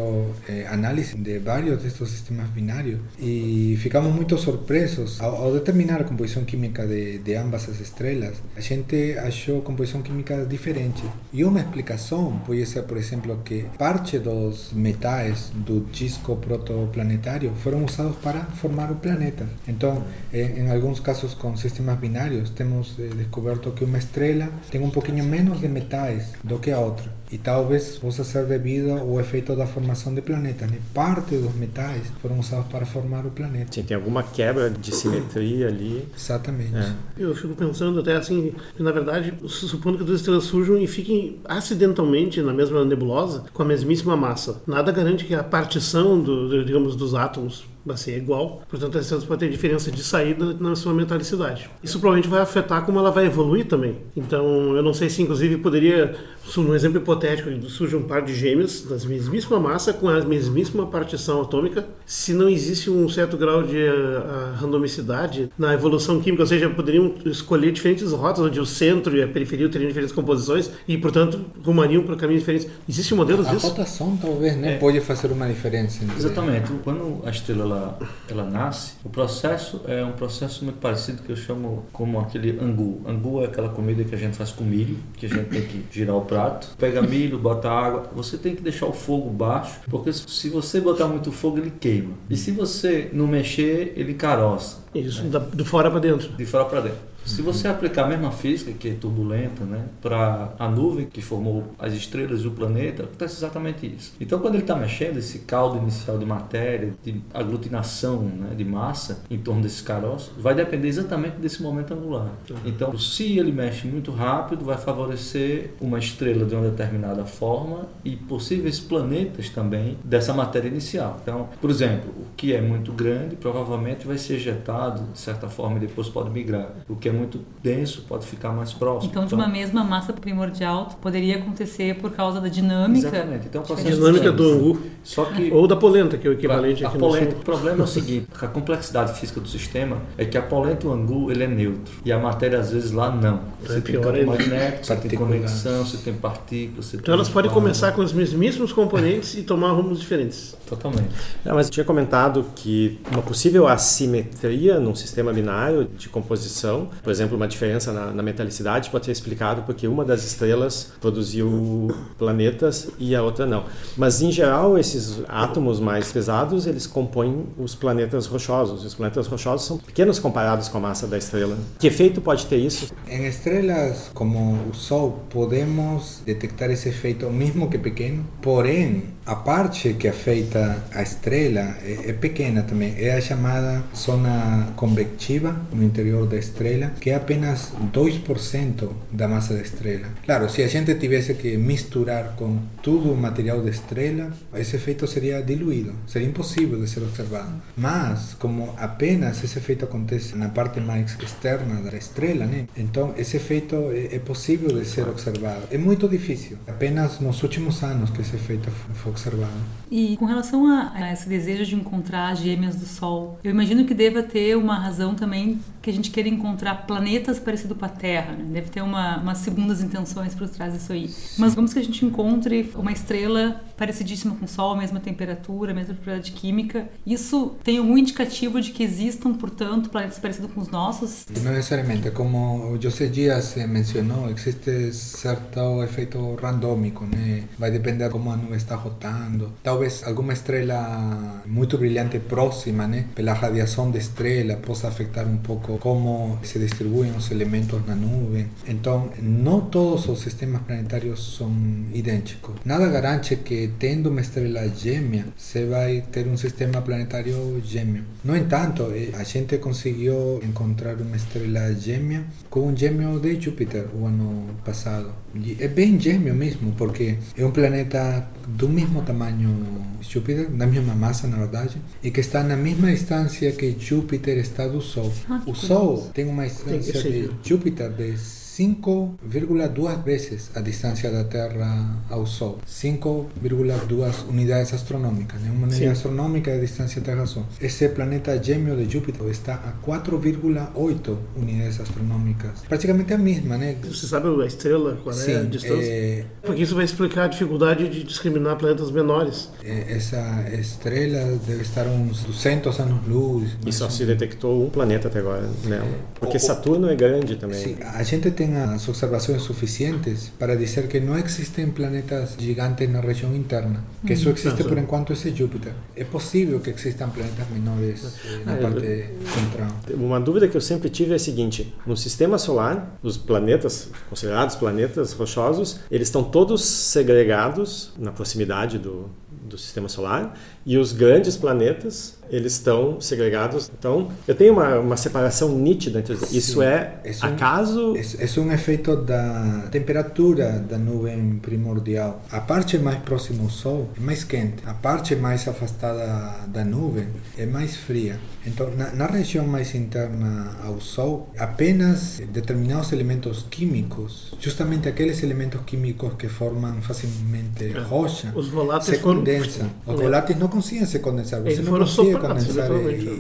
eh, 0.48 0.68
análise 0.70 1.16
de 1.18 1.40
vários 1.40 1.82
destes 1.82 2.10
sistemas 2.10 2.50
binários 2.50 3.00
e 3.20 3.78
ficamos 3.82 4.14
muito 4.14 4.38
surpresos 4.38 5.20
ao, 5.20 5.36
ao 5.36 5.54
determinar 5.54 6.02
a 6.02 6.04
composição 6.04 6.44
química 6.44 6.83
de 6.88 7.04
de, 7.04 7.18
de 7.18 7.36
ambas 7.36 7.68
as 7.70 7.80
estrelas, 7.80 8.36
a 8.56 8.62
gente 8.62 9.18
achou 9.18 9.62
composição 9.62 10.02
química 10.02 10.46
diferente. 10.46 11.04
E 11.32 11.44
uma 11.44 11.60
explicação 11.60 12.42
pode 12.46 12.66
ser, 12.66 12.84
por 12.84 12.98
exemplo, 12.98 13.40
que 13.44 13.66
parte 13.78 14.20
dos 14.20 14.72
metais 14.74 15.52
do 15.54 15.82
disco 15.92 16.36
protoplanetário 16.36 17.52
foram 17.56 17.84
usados 17.84 18.16
para 18.18 18.42
formar 18.62 18.92
o 18.92 18.96
planeta. 18.96 19.48
Então, 19.68 20.04
em 20.32 20.70
alguns 20.72 21.00
casos 21.00 21.34
com 21.34 21.56
sistemas 21.58 21.98
binários, 21.98 22.50
temos 22.52 22.96
eh, 23.00 23.10
descoberto 23.16 23.72
que 23.72 23.84
uma 23.84 23.98
estrela 23.98 24.50
tem 24.70 24.82
um 24.82 24.90
pouquinho 24.90 25.24
menos 25.24 25.60
de 25.60 25.68
metais 25.68 26.34
do 26.44 26.60
que 26.60 26.72
a 26.72 26.80
outra. 26.80 27.12
E 27.32 27.38
talvez 27.40 27.98
possa 27.98 28.24
ser 28.24 28.46
devido 28.46 28.92
ao 28.92 29.20
efeito 29.20 29.56
da 29.56 29.66
formação 29.66 30.14
de 30.14 30.22
planetas. 30.22 30.70
Né? 30.70 30.78
Parte 30.94 31.36
dos 31.36 31.56
metais 31.56 32.04
foram 32.22 32.38
usados 32.40 32.68
para 32.68 32.86
formar 32.86 33.26
o 33.26 33.32
planeta. 33.32 33.74
Sim, 33.74 33.82
tem 33.82 33.98
alguma 33.98 34.22
quebra 34.22 34.70
de 34.70 34.94
simetria 34.94 35.68
ali. 35.68 36.08
Exatamente. 36.16 36.73
É. 36.74 36.92
Eu 37.18 37.36
fico 37.36 37.54
pensando 37.54 38.00
até 38.00 38.16
assim, 38.16 38.54
na 38.80 38.92
verdade, 38.92 39.34
supondo 39.48 39.98
que 39.98 40.04
duas 40.04 40.20
estrelas 40.20 40.46
surjam 40.46 40.78
e 40.78 40.88
fiquem 40.88 41.40
acidentalmente 41.46 42.42
na 42.42 42.54
mesma 42.54 42.84
nebulosa, 42.84 43.44
com 43.54 43.64
a 43.64 43.66
mesmíssima 43.66 44.18
massa. 44.18 44.62
Nada 44.66 44.92
garante 44.92 45.26
que 45.26 45.36
a 45.36 45.44
partição, 45.44 46.20
do, 46.20 46.64
digamos, 46.66 46.96
dos 46.96 47.14
átomos 47.14 47.66
vai 47.86 47.98
ser 47.98 48.18
igual, 48.18 48.62
portanto 48.70 48.98
as 48.98 49.04
estrelas 49.06 49.26
podem 49.26 49.50
ter 49.50 49.56
diferença 49.56 49.92
de 49.92 50.04
saída 50.04 50.54
na 50.60 50.76
sua 50.76 50.94
metalicidade. 50.94 51.70
Isso 51.84 52.00
provavelmente 52.00 52.30
vai 52.30 52.42
afetar 52.42 52.86
como 52.86 53.00
ela 53.00 53.12
vai 53.12 53.26
evoluir 53.26 53.66
também. 53.66 53.98
Então 54.16 54.76
eu 54.76 54.82
não 54.84 54.94
sei 54.94 55.10
se 55.10 55.22
inclusive 55.22 55.58
poderia, 55.58 56.16
num 56.58 56.74
exemplo 56.74 56.98
hipotético, 57.00 57.50
surge 57.70 57.96
um 57.96 58.04
par 58.04 58.22
de 58.22 58.34
gêmeos 58.34 58.84
da 58.84 58.96
mesmíssima 59.08 59.60
massa 59.60 59.92
com 59.94 60.08
a 60.10 60.22
mesmíssima 60.24 60.86
partição 60.88 61.42
atômica, 61.42 61.86
se 62.06 62.34
não 62.34 62.48
existe 62.50 62.90
um 62.90 63.08
certo 63.10 63.36
grau 63.38 63.64
de 63.64 63.78
uh, 63.78 64.56
randomicidade 64.60 65.50
na 65.58 65.74
evolução 65.74 66.20
química, 66.22 66.44
ou 66.44 66.48
seja, 66.48 66.70
poderiam 66.70 67.14
escolher 67.26 67.72
diferentes 67.72 68.12
rotas 68.12 68.44
onde 68.46 68.60
o 68.60 68.66
centro 68.66 69.16
e 69.16 69.24
a 69.24 69.28
periferia 69.28 69.70
teriam 69.70 69.88
diferentes 69.88 70.14
composições 70.14 70.70
e, 70.88 70.98
portanto, 70.98 71.40
rumariam 71.64 72.04
para 72.04 72.16
caminhos 72.16 72.42
diferentes. 72.42 72.68
Existe 72.88 73.14
modelos 73.16 73.48
a 73.48 73.52
disso? 73.54 73.68
A 73.68 73.70
rotação 73.70 74.18
talvez 74.22 74.56
né, 74.58 74.76
É. 74.76 74.78
pode 74.78 75.00
fazer 75.02 75.32
uma 75.32 75.48
diferença. 75.48 76.04
entre- 76.04 76.18
Exatamente. 76.18 76.72
Quando 76.84 77.20
a 77.26 77.30
estrela 77.30 77.73
ela, 77.74 78.00
ela 78.30 78.44
nasce, 78.44 78.94
o 79.04 79.10
processo 79.10 79.82
é 79.88 80.04
um 80.04 80.14
processo 80.14 80.64
muito 80.64 80.80
parecido 80.80 81.22
que 81.22 81.32
eu 81.32 81.36
chamo 81.36 81.86
como 81.92 82.20
aquele 82.20 82.60
angu. 82.60 83.02
Angu 83.06 83.42
é 83.42 83.46
aquela 83.46 83.70
comida 83.70 84.04
que 84.04 84.16
a 84.16 84.18
gente 84.18 84.38
faz 84.38 84.52
com 84.52 84.64
milho, 84.64 84.98
que 85.18 85.26
a 85.26 85.30
gente 85.30 85.50
tem 85.50 85.62
que 85.62 85.84
girar 85.92 86.16
o 86.16 86.22
prato, 86.22 86.70
pega 86.78 87.02
milho, 87.02 87.38
bota 87.38 87.70
água. 87.70 88.10
Você 88.16 88.38
tem 88.38 88.56
que 88.56 88.62
deixar 88.62 88.86
o 88.86 88.94
fogo 88.94 89.30
baixo, 89.30 89.80
porque 89.90 90.12
se 90.14 90.50
você 90.50 90.80
botar 90.80 91.08
muito 91.08 91.32
fogo, 91.32 91.58
ele 91.58 91.74
queima. 91.80 92.14
E 92.30 92.38
se 92.38 92.52
você 92.52 93.10
não 93.14 93.28
mexer, 93.28 93.94
ele 93.96 94.14
caroça. 94.14 94.84
Isso, 94.94 95.24
da, 95.24 95.40
do 95.40 95.66
fora 95.66 95.90
para 95.90 96.00
dentro. 96.00 96.30
de 96.30 96.46
fora 96.46 96.66
para 96.66 96.82
dentro. 96.82 97.13
Se 97.26 97.42
você 97.42 97.68
aplicar 97.68 98.06
a 98.06 98.08
mesma 98.08 98.32
física, 98.32 98.72
que 98.72 98.90
é 98.90 98.94
turbulenta, 98.94 99.64
né, 99.64 99.86
para 100.02 100.54
a 100.60 100.68
nuvem 100.68 101.06
que 101.06 101.22
formou 101.22 101.64
as 101.80 101.94
estrelas 101.94 102.42
e 102.42 102.48
o 102.48 102.52
planeta, 102.52 103.04
acontece 103.04 103.38
exatamente 103.38 103.86
isso. 103.86 104.14
Então, 104.20 104.40
quando 104.40 104.56
ele 104.56 104.64
está 104.64 104.76
mexendo, 104.76 105.18
esse 105.18 105.40
caldo 105.40 105.78
inicial 105.78 106.18
de 106.18 106.26
matéria, 106.26 106.94
de 107.04 107.22
aglutinação 107.34 108.22
né, 108.22 108.54
de 108.56 108.66
massa 108.66 109.24
em 109.30 109.38
torno 109.38 109.62
desses 109.62 109.82
caroços, 109.82 110.34
vai 110.38 110.54
depender 110.54 110.88
exatamente 110.88 111.38
desse 111.38 111.62
momento 111.62 111.94
angular. 111.94 112.30
Então, 112.66 112.98
se 112.98 113.40
ele 113.40 113.52
mexe 113.52 113.88
muito 113.88 114.12
rápido, 114.12 114.66
vai 114.66 114.78
favorecer 114.78 115.72
uma 115.80 116.00
estrela 116.00 116.46
de 116.46 116.56
uma 116.56 116.70
determinada 116.70 117.26
forma 117.26 117.88
e 118.04 118.16
possíveis 118.16 118.80
planetas 118.80 119.50
também 119.50 119.98
dessa 120.04 120.34
matéria 120.34 120.68
inicial. 120.68 121.20
Então, 121.22 121.50
por 121.62 121.70
exemplo, 121.70 122.12
o 122.18 122.36
que 122.36 122.54
é 122.54 122.62
muito 122.62 122.92
grande 122.92 123.36
provavelmente 123.36 124.06
vai 124.06 124.18
ser 124.18 124.36
ejetado 124.36 125.04
de 125.12 125.20
certa 125.20 125.48
forma 125.48 125.78
e 125.78 125.82
depois 125.82 126.10
pode 126.10 126.30
migrar. 126.30 126.70
O 126.90 126.96
que 126.96 127.10
é 127.10 127.13
muito 127.14 127.40
denso 127.62 128.04
pode 128.08 128.26
ficar 128.26 128.52
mais 128.52 128.74
próximo. 128.74 129.10
Então, 129.12 129.26
de 129.26 129.34
uma 129.34 129.48
mesma 129.48 129.84
massa 129.84 130.12
primordial, 130.12 130.90
poderia 131.02 131.38
acontecer 131.38 131.96
por 131.96 132.12
causa 132.12 132.42
da 132.42 132.48
dinâmica. 132.48 133.08
Exatamente. 133.08 133.48
Então, 133.48 133.62
o 133.62 133.64
A 133.64 133.68
processo 133.68 133.96
dinâmica 133.96 134.32
do 134.32 134.44
angu. 134.52 134.82
Só 135.04 135.26
que 135.26 135.52
Ou 135.54 135.68
da 135.68 135.76
polenta, 135.76 136.18
que 136.18 136.28
é 136.28 136.30
o 136.30 136.34
equivalente 136.34 136.84
a 136.84 136.90
aqui 136.90 136.98
polenta, 136.98 137.32
no 137.34 137.42
o 137.42 137.44
problema 137.44 137.80
é 137.80 137.84
o 137.84 137.88
seguinte, 137.88 138.28
a 138.42 138.48
complexidade 138.48 139.20
física 139.20 139.40
do 139.40 139.48
sistema 139.48 139.98
é 140.18 140.26
que 140.26 140.38
a 140.38 140.42
polenta 140.42 140.86
e 140.86 140.90
o 140.90 140.94
angu 140.94 141.32
ele 141.32 141.44
é 141.44 141.48
neutro 141.48 141.94
e 142.04 142.12
a 142.12 142.20
matéria 142.20 142.60
às 142.60 142.72
vezes 142.72 142.92
lá 142.92 143.10
não. 143.12 143.42
Você 143.62 143.78
É 143.78 143.82
tem 143.82 143.82
pior 143.94 144.04
campo 144.04 144.18
ainda. 144.18 144.32
magnético, 144.32 144.86
você 144.86 144.96
tem 144.96 145.20
conexão, 145.20 145.86
você 145.86 145.98
tem 145.98 146.14
partículas, 146.14 146.86
você 146.86 146.96
Então 146.98 147.06
tem 147.06 147.14
elas 147.14 147.30
podem 147.30 147.52
começar 147.52 147.92
com 147.92 148.02
os 148.02 148.14
mesmíssimos 148.14 148.72
componentes 148.74 149.36
e 149.36 149.44
tomar 149.44 149.72
rumos 149.72 150.00
diferentes. 150.00 150.56
Totalmente. 150.68 151.10
Não, 151.46 151.56
mas 151.56 151.68
eu 151.68 151.72
tinha 151.74 151.84
comentado 151.84 152.46
que 152.56 153.00
uma 153.12 153.22
possível 153.22 153.68
assimetria 153.68 154.80
num 154.80 154.96
sistema 154.96 155.32
binário 155.32 155.88
de 155.98 156.10
composição, 156.10 156.90
por 157.04 157.12
exemplo, 157.12 157.36
uma 157.36 157.48
diferença 157.48 157.92
na, 157.92 158.12
na 158.12 158.24
metalicidade, 158.24 158.90
pode 158.90 159.06
ser 159.06 159.12
explicado 159.12 159.64
porque 159.64 159.88
uma 159.88 160.06
das 160.06 160.24
estrelas 160.24 160.94
produziu 161.02 161.94
planetas 162.18 162.90
e 162.98 163.16
a 163.16 163.22
outra 163.22 163.46
não. 163.46 163.66
Mas, 163.98 164.22
em 164.22 164.32
geral, 164.32 164.78
esses 164.78 165.22
átomos 165.28 165.80
mais 165.80 166.12
pesados, 166.12 166.66
eles 166.66 166.88
compõem 166.88 167.46
os 167.58 167.76
planetas 167.76 168.26
rochosos. 168.26 168.86
Os 168.86 168.96
planetas 168.96 169.28
rochosos 169.28 169.68
são 169.68 169.78
pequenos 169.78 170.18
comparados 170.18 170.70
com 170.70 170.78
a 170.78 170.82
massa 170.82 171.06
da 171.06 171.18
estrela. 171.18 171.58
Que 171.78 171.88
efeito 171.88 172.22
pode 172.22 172.46
ter 172.46 172.58
isso? 172.58 172.94
Em 173.08 173.26
estrelas 173.26 174.10
como 174.14 174.70
o 174.70 174.74
Sol, 174.74 175.26
podemos 175.30 176.22
detectar 176.26 176.72
esse 176.72 176.88
efeito, 176.90 177.30
mesmo 177.30 177.70
que 177.70 177.78
pequeno, 177.78 178.26
porém, 178.42 179.04
a 179.26 179.36
parte 179.36 179.94
que 179.94 180.08
afeta 180.08 180.84
a 180.94 181.02
estrela 181.02 181.78
é, 181.84 182.10
é 182.10 182.14
pequena 182.14 182.64
também. 182.64 182.94
É 182.98 183.16
a 183.16 183.22
chamada 183.22 183.84
zona 183.96 184.74
convectiva 184.76 185.56
no 185.72 185.84
interior 185.84 186.28
da 186.28 186.38
estrela, 186.38 186.92
que 187.00 187.10
é 187.10 187.16
apenas 187.16 187.72
2% 187.94 188.90
da 189.12 189.28
massa 189.28 189.54
da 189.54 189.62
estrela. 189.62 190.08
Claro, 190.26 190.50
se 190.50 190.62
a 190.62 190.68
gente 190.68 190.94
tivesse 190.96 191.34
que 191.36 191.56
misturar 191.58 192.36
com 192.36 192.60
todo 192.82 193.12
o 193.12 193.18
material 193.18 193.62
da 193.62 193.70
estrela, 193.70 194.32
esse 194.56 194.76
efeito 194.76 195.08
seria 195.08 195.42
diluído, 195.42 195.94
seria 196.06 196.28
impossível 196.28 196.80
de 196.80 196.90
ser 196.90 197.02
observado. 197.02 197.62
Mas, 197.78 198.36
como 198.38 198.74
apenas 198.78 199.44
esse 199.44 199.58
efeito 199.58 199.86
acontece 199.86 200.36
na 200.36 200.50
parte 200.50 200.80
mais 200.82 201.18
externa 201.20 201.82
da 201.82 201.98
estrela, 201.98 202.46
né? 202.46 202.68
então 202.76 203.14
esse 203.18 203.38
efeito 203.38 203.76
é, 203.92 204.16
é 204.16 204.20
possível 204.20 204.70
de 204.70 204.86
ser 204.86 205.08
observado. 205.08 205.64
É 205.72 205.78
muito 205.78 206.08
difícil, 206.10 206.58
apenas 206.68 207.20
nos 207.20 207.42
últimos 207.42 207.82
anos 207.84 208.10
que 208.10 208.22
esse 208.22 208.36
efeito 208.36 208.70
foi 208.94 209.13
observado. 209.14 209.54
E 209.90 210.18
com 210.18 210.26
relação 210.26 210.68
a, 210.68 210.92
a 210.94 211.14
esse 211.14 211.30
desejo 211.30 211.66
de 211.66 211.76
encontrar 211.76 212.36
gêmeas 212.36 212.76
do 212.76 212.86
Sol, 212.86 213.40
eu 213.44 213.52
imagino 213.52 213.86
que 213.86 213.94
deva 213.94 214.24
ter 214.24 214.58
uma 214.58 214.76
razão 214.76 215.14
também 215.14 215.60
que 215.82 215.90
a 215.90 215.94
gente 215.94 216.10
queira 216.10 216.28
encontrar 216.28 216.88
planetas 216.88 217.40
parecidos 217.40 217.78
com 217.78 217.86
a 217.86 217.90
Terra, 217.90 218.32
né? 218.34 218.46
Deve 218.48 218.70
ter 218.70 218.82
uma, 218.82 219.18
umas 219.18 219.40
segundas 219.40 219.82
intenções 219.82 220.34
por 220.34 220.50
trás 220.50 220.74
disso 220.74 220.94
aí. 220.94 221.14
Mas 221.38 221.54
vamos 221.54 221.74
que 221.74 221.80
a 221.80 221.84
gente 221.84 222.04
encontre 222.06 222.72
uma 222.76 222.92
estrela 222.92 223.62
parecidíssima 223.78 224.36
com 224.36 224.46
o 224.46 224.48
Sol, 224.48 224.76
mesma 224.76 225.00
temperatura, 225.00 225.74
mesma 225.74 225.94
propriedade 225.94 226.32
química. 226.32 226.88
Isso 227.06 227.56
tem 227.64 227.78
algum 227.78 227.98
indicativo 227.98 228.62
de 228.62 228.72
que 228.72 228.82
existam, 228.82 229.34
portanto, 229.34 229.90
planetas 229.90 230.20
parecidos 230.20 230.52
com 230.52 230.62
os 230.62 230.70
nossos? 230.70 231.26
Não 231.44 231.52
necessariamente, 231.52 232.10
como 232.12 232.72
o 232.72 232.82
José 232.82 233.08
Dias 233.08 233.56
mencionou, 233.68 234.30
existe 234.30 234.94
certo 234.94 235.84
efeito 235.84 236.36
randômico, 236.36 237.06
né? 237.06 237.44
Vai 237.60 237.70
depender 237.70 238.10
como 238.10 238.32
a 238.32 238.38
nuvem 238.38 238.56
está 238.56 238.76
rotando. 238.76 239.03
Talvez 239.62 240.04
alguma 240.04 240.34
estrela 240.34 241.42
muito 241.46 241.78
brilhante 241.78 242.20
próxima, 242.20 242.88
né? 242.88 243.06
Pela 243.16 243.34
radiação 243.34 243.92
da 243.92 243.98
estrela, 243.98 244.56
possa 244.58 244.88
afetar 244.88 245.28
um 245.28 245.38
pouco 245.38 245.78
como 245.78 246.40
se 246.44 246.60
distribuem 246.60 247.12
os 247.12 247.32
elementos 247.32 247.86
na 247.86 247.96
nuvem. 247.96 248.48
Então, 248.68 249.10
não 249.22 249.62
todos 249.62 250.08
os 250.08 250.20
sistemas 250.20 250.62
planetários 250.62 251.38
são 251.38 251.52
idênticos. 251.94 252.56
Nada 252.66 252.88
garante 252.88 253.36
que 253.38 253.72
tendo 253.80 254.10
uma 254.10 254.22
estrela 254.22 254.68
gêmea, 254.70 255.26
você 255.38 255.66
vai 255.66 256.04
ter 256.12 256.28
um 256.28 256.38
sistema 256.38 256.82
planetário 256.82 257.62
gêmeo. 257.64 258.04
No 258.24 258.36
entanto, 258.36 258.92
eh, 258.94 259.10
a 259.16 259.24
gente 259.24 259.58
conseguiu 259.58 260.40
encontrar 260.44 260.96
uma 260.96 261.16
estrela 261.16 261.74
gêmea 261.74 262.26
com 262.50 262.68
um 262.68 262.76
gêmeo 262.76 263.20
de 263.20 263.40
Júpiter 263.40 263.86
o 263.94 264.06
ano 264.06 264.48
passado. 264.64 265.23
É 265.60 265.68
bem 265.68 266.00
gêmeo 266.00 266.36
mesmo, 266.36 266.74
porque 266.74 267.18
é 267.36 267.44
um 267.44 267.52
planeta 267.52 268.28
do 268.48 268.70
mesmo 268.70 269.02
tamanho 269.02 269.84
Júpiter, 270.02 270.48
da 270.50 270.68
mesma 270.68 270.94
massa, 270.94 271.28
na 271.28 271.38
verdade, 271.38 271.82
e 272.04 272.12
que 272.12 272.20
está 272.20 272.44
na 272.44 272.56
mesma 272.56 272.92
distância 272.92 273.52
que 273.52 273.76
Júpiter 273.80 274.38
está 274.38 274.68
do 274.68 274.80
Sol. 274.80 275.12
Ah, 275.28 275.42
o. 275.48 275.56
Sol 275.56 276.10
tem 276.14 276.26
uma 276.26 276.46
distância 276.46 277.02
de. 277.02 277.32
Júpiter 277.44 277.90
de 277.90 278.16
5,2 278.58 280.04
vezes 280.04 280.52
a 280.54 280.62
distância 280.62 281.10
da 281.10 281.24
Terra 281.24 281.98
ao 282.08 282.24
Sol. 282.28 282.60
5,2 282.68 284.30
unidades 284.30 284.72
astronômicas. 284.76 285.42
Né? 285.42 285.50
Uma 285.50 285.64
unidade 285.64 285.80
Sim. 285.80 285.88
astronômica 285.88 286.52
é 286.52 286.58
a 286.58 286.60
distância 286.60 287.02
Terra-Sol. 287.02 287.48
Esse 287.60 287.90
planeta 287.90 288.42
gêmeo 288.42 288.76
de 288.76 288.92
Júpiter 288.92 289.28
está 289.30 289.56
a 289.56 289.90
4,8 289.90 291.18
unidades 291.36 291.80
astronômicas. 291.80 292.60
Praticamente 292.70 293.12
a 293.12 293.18
mesma, 293.18 293.58
né? 293.58 293.76
Você 293.84 294.06
sabe 294.06 294.30
a 294.30 294.46
estrela, 294.46 295.00
qual 295.04 295.16
Sim, 295.16 295.32
é 295.32 295.38
a 295.38 295.44
distância? 295.44 295.92
É... 295.92 296.26
Porque 296.44 296.62
isso 296.62 296.76
vai 296.76 296.86
explicar 296.86 297.24
a 297.24 297.28
dificuldade 297.28 297.90
de 297.90 298.04
discriminar 298.04 298.58
planetas 298.58 298.92
menores. 298.92 299.50
É, 299.64 299.94
essa 299.94 300.46
estrela 300.54 301.40
deve 301.48 301.64
estar 301.64 301.88
uns 301.88 302.24
200 302.24 302.80
anos-luz. 302.80 303.50
E 303.66 303.74
só 303.74 303.90
se 303.90 304.06
detectou 304.06 304.64
um 304.64 304.70
planeta 304.70 305.08
até 305.08 305.20
agora 305.20 305.50
nela. 305.66 305.88
Porque 306.20 306.38
Saturno 306.38 306.88
é 306.88 306.96
grande 306.96 307.36
também. 307.36 307.60
Sim, 307.60 307.78
a 307.82 308.04
gente 308.04 308.30
tem 308.30 308.43
as 308.56 308.88
observações 308.88 309.42
suficientes 309.42 310.32
para 310.38 310.56
dizer 310.56 310.88
que 310.88 311.00
não 311.00 311.18
existem 311.18 311.70
planetas 311.72 312.36
gigantes 312.40 312.90
na 312.90 313.02
região 313.02 313.36
interna. 313.36 313.84
Que 314.06 314.16
só 314.16 314.30
existe 314.30 314.64
por 314.64 314.78
enquanto 314.78 315.14
esse 315.14 315.34
Júpiter. 315.34 315.74
É 315.96 316.04
possível 316.04 316.60
que 316.60 316.70
existam 316.70 317.10
planetas 317.10 317.50
menores 317.50 318.16
eh, 318.26 318.44
na 318.46 318.54
ah, 318.54 318.58
parte 318.58 319.10
central. 319.34 319.72
Uma 319.96 320.20
dúvida 320.20 320.48
que 320.48 320.58
eu 320.58 320.62
sempre 320.62 320.90
tive 320.90 321.14
é 321.14 321.16
a 321.16 321.20
seguinte: 321.20 321.74
no 321.86 321.96
sistema 321.96 322.38
solar, 322.38 322.98
os 323.02 323.18
planetas, 323.18 323.90
considerados 324.10 324.56
planetas 324.56 325.14
rochosos, 325.14 325.80
eles 325.90 326.08
estão 326.08 326.24
todos 326.24 326.64
segregados 326.64 327.94
na 327.98 328.12
proximidade 328.12 328.78
do, 328.78 329.10
do 329.44 329.58
sistema 329.58 329.90
solar 329.90 330.34
e 330.66 330.78
os 330.78 330.92
grandes 330.94 331.38
planetas 331.38 332.18
eles 332.30 332.54
estão 332.54 333.00
segregados. 333.00 333.72
Então, 333.78 334.10
eu 334.28 334.34
tenho 334.34 334.54
uma, 334.54 334.80
uma 334.80 334.98
separação 334.98 335.50
nítida 335.58 336.00
entre 336.00 336.18
Sim. 336.18 336.38
Isso 336.38 336.62
é, 336.62 336.96
é 337.04 337.12
um, 337.12 337.30
acaso? 337.30 337.94
É, 337.96 338.26
é 338.26 338.40
um 338.40 338.52
efeito 338.52 338.96
da 338.96 339.68
temperatura 339.72 340.52
da 340.68 340.78
nuvem 340.78 341.40
primordial. 341.42 342.24
A 342.32 342.42
parte 342.42 342.78
mais 342.80 342.98
próxima 343.00 343.44
ao 343.44 343.50
Sol 343.50 343.90
é 343.96 344.00
mais 344.00 344.24
quente, 344.24 344.64
a 344.66 344.74
parte 344.74 345.16
mais 345.16 345.48
afastada 345.48 346.48
da 346.48 346.66
nuvem 346.66 347.08
é 347.38 347.46
mais 347.46 347.76
fria. 347.76 348.20
Então, 348.46 348.70
na, 348.76 348.92
na 348.92 349.06
região 349.06 349.46
mais 349.46 349.74
interna 349.76 350.58
ao 350.64 350.82
Sol, 350.82 351.30
apenas 351.38 352.22
determinados 352.32 352.92
elementos 352.92 353.46
químicos, 353.50 354.34
justamente 354.40 354.90
aqueles 354.90 355.22
elementos 355.24 355.62
químicos 355.66 356.14
que 356.18 356.28
formam 356.28 356.82
facilmente 356.82 357.66
é. 357.66 357.80
rocha, 357.80 358.34
se 358.82 358.98
condensam. 358.98 359.70
Os 359.86 360.00
voláteis 360.00 360.38
não 360.38 360.50
conseguem 360.54 360.86
se 360.86 361.00
condensar. 361.00 361.42
Você 361.42 361.62
não 361.62 361.80
consegue 361.80 362.14
condensar 362.18 362.70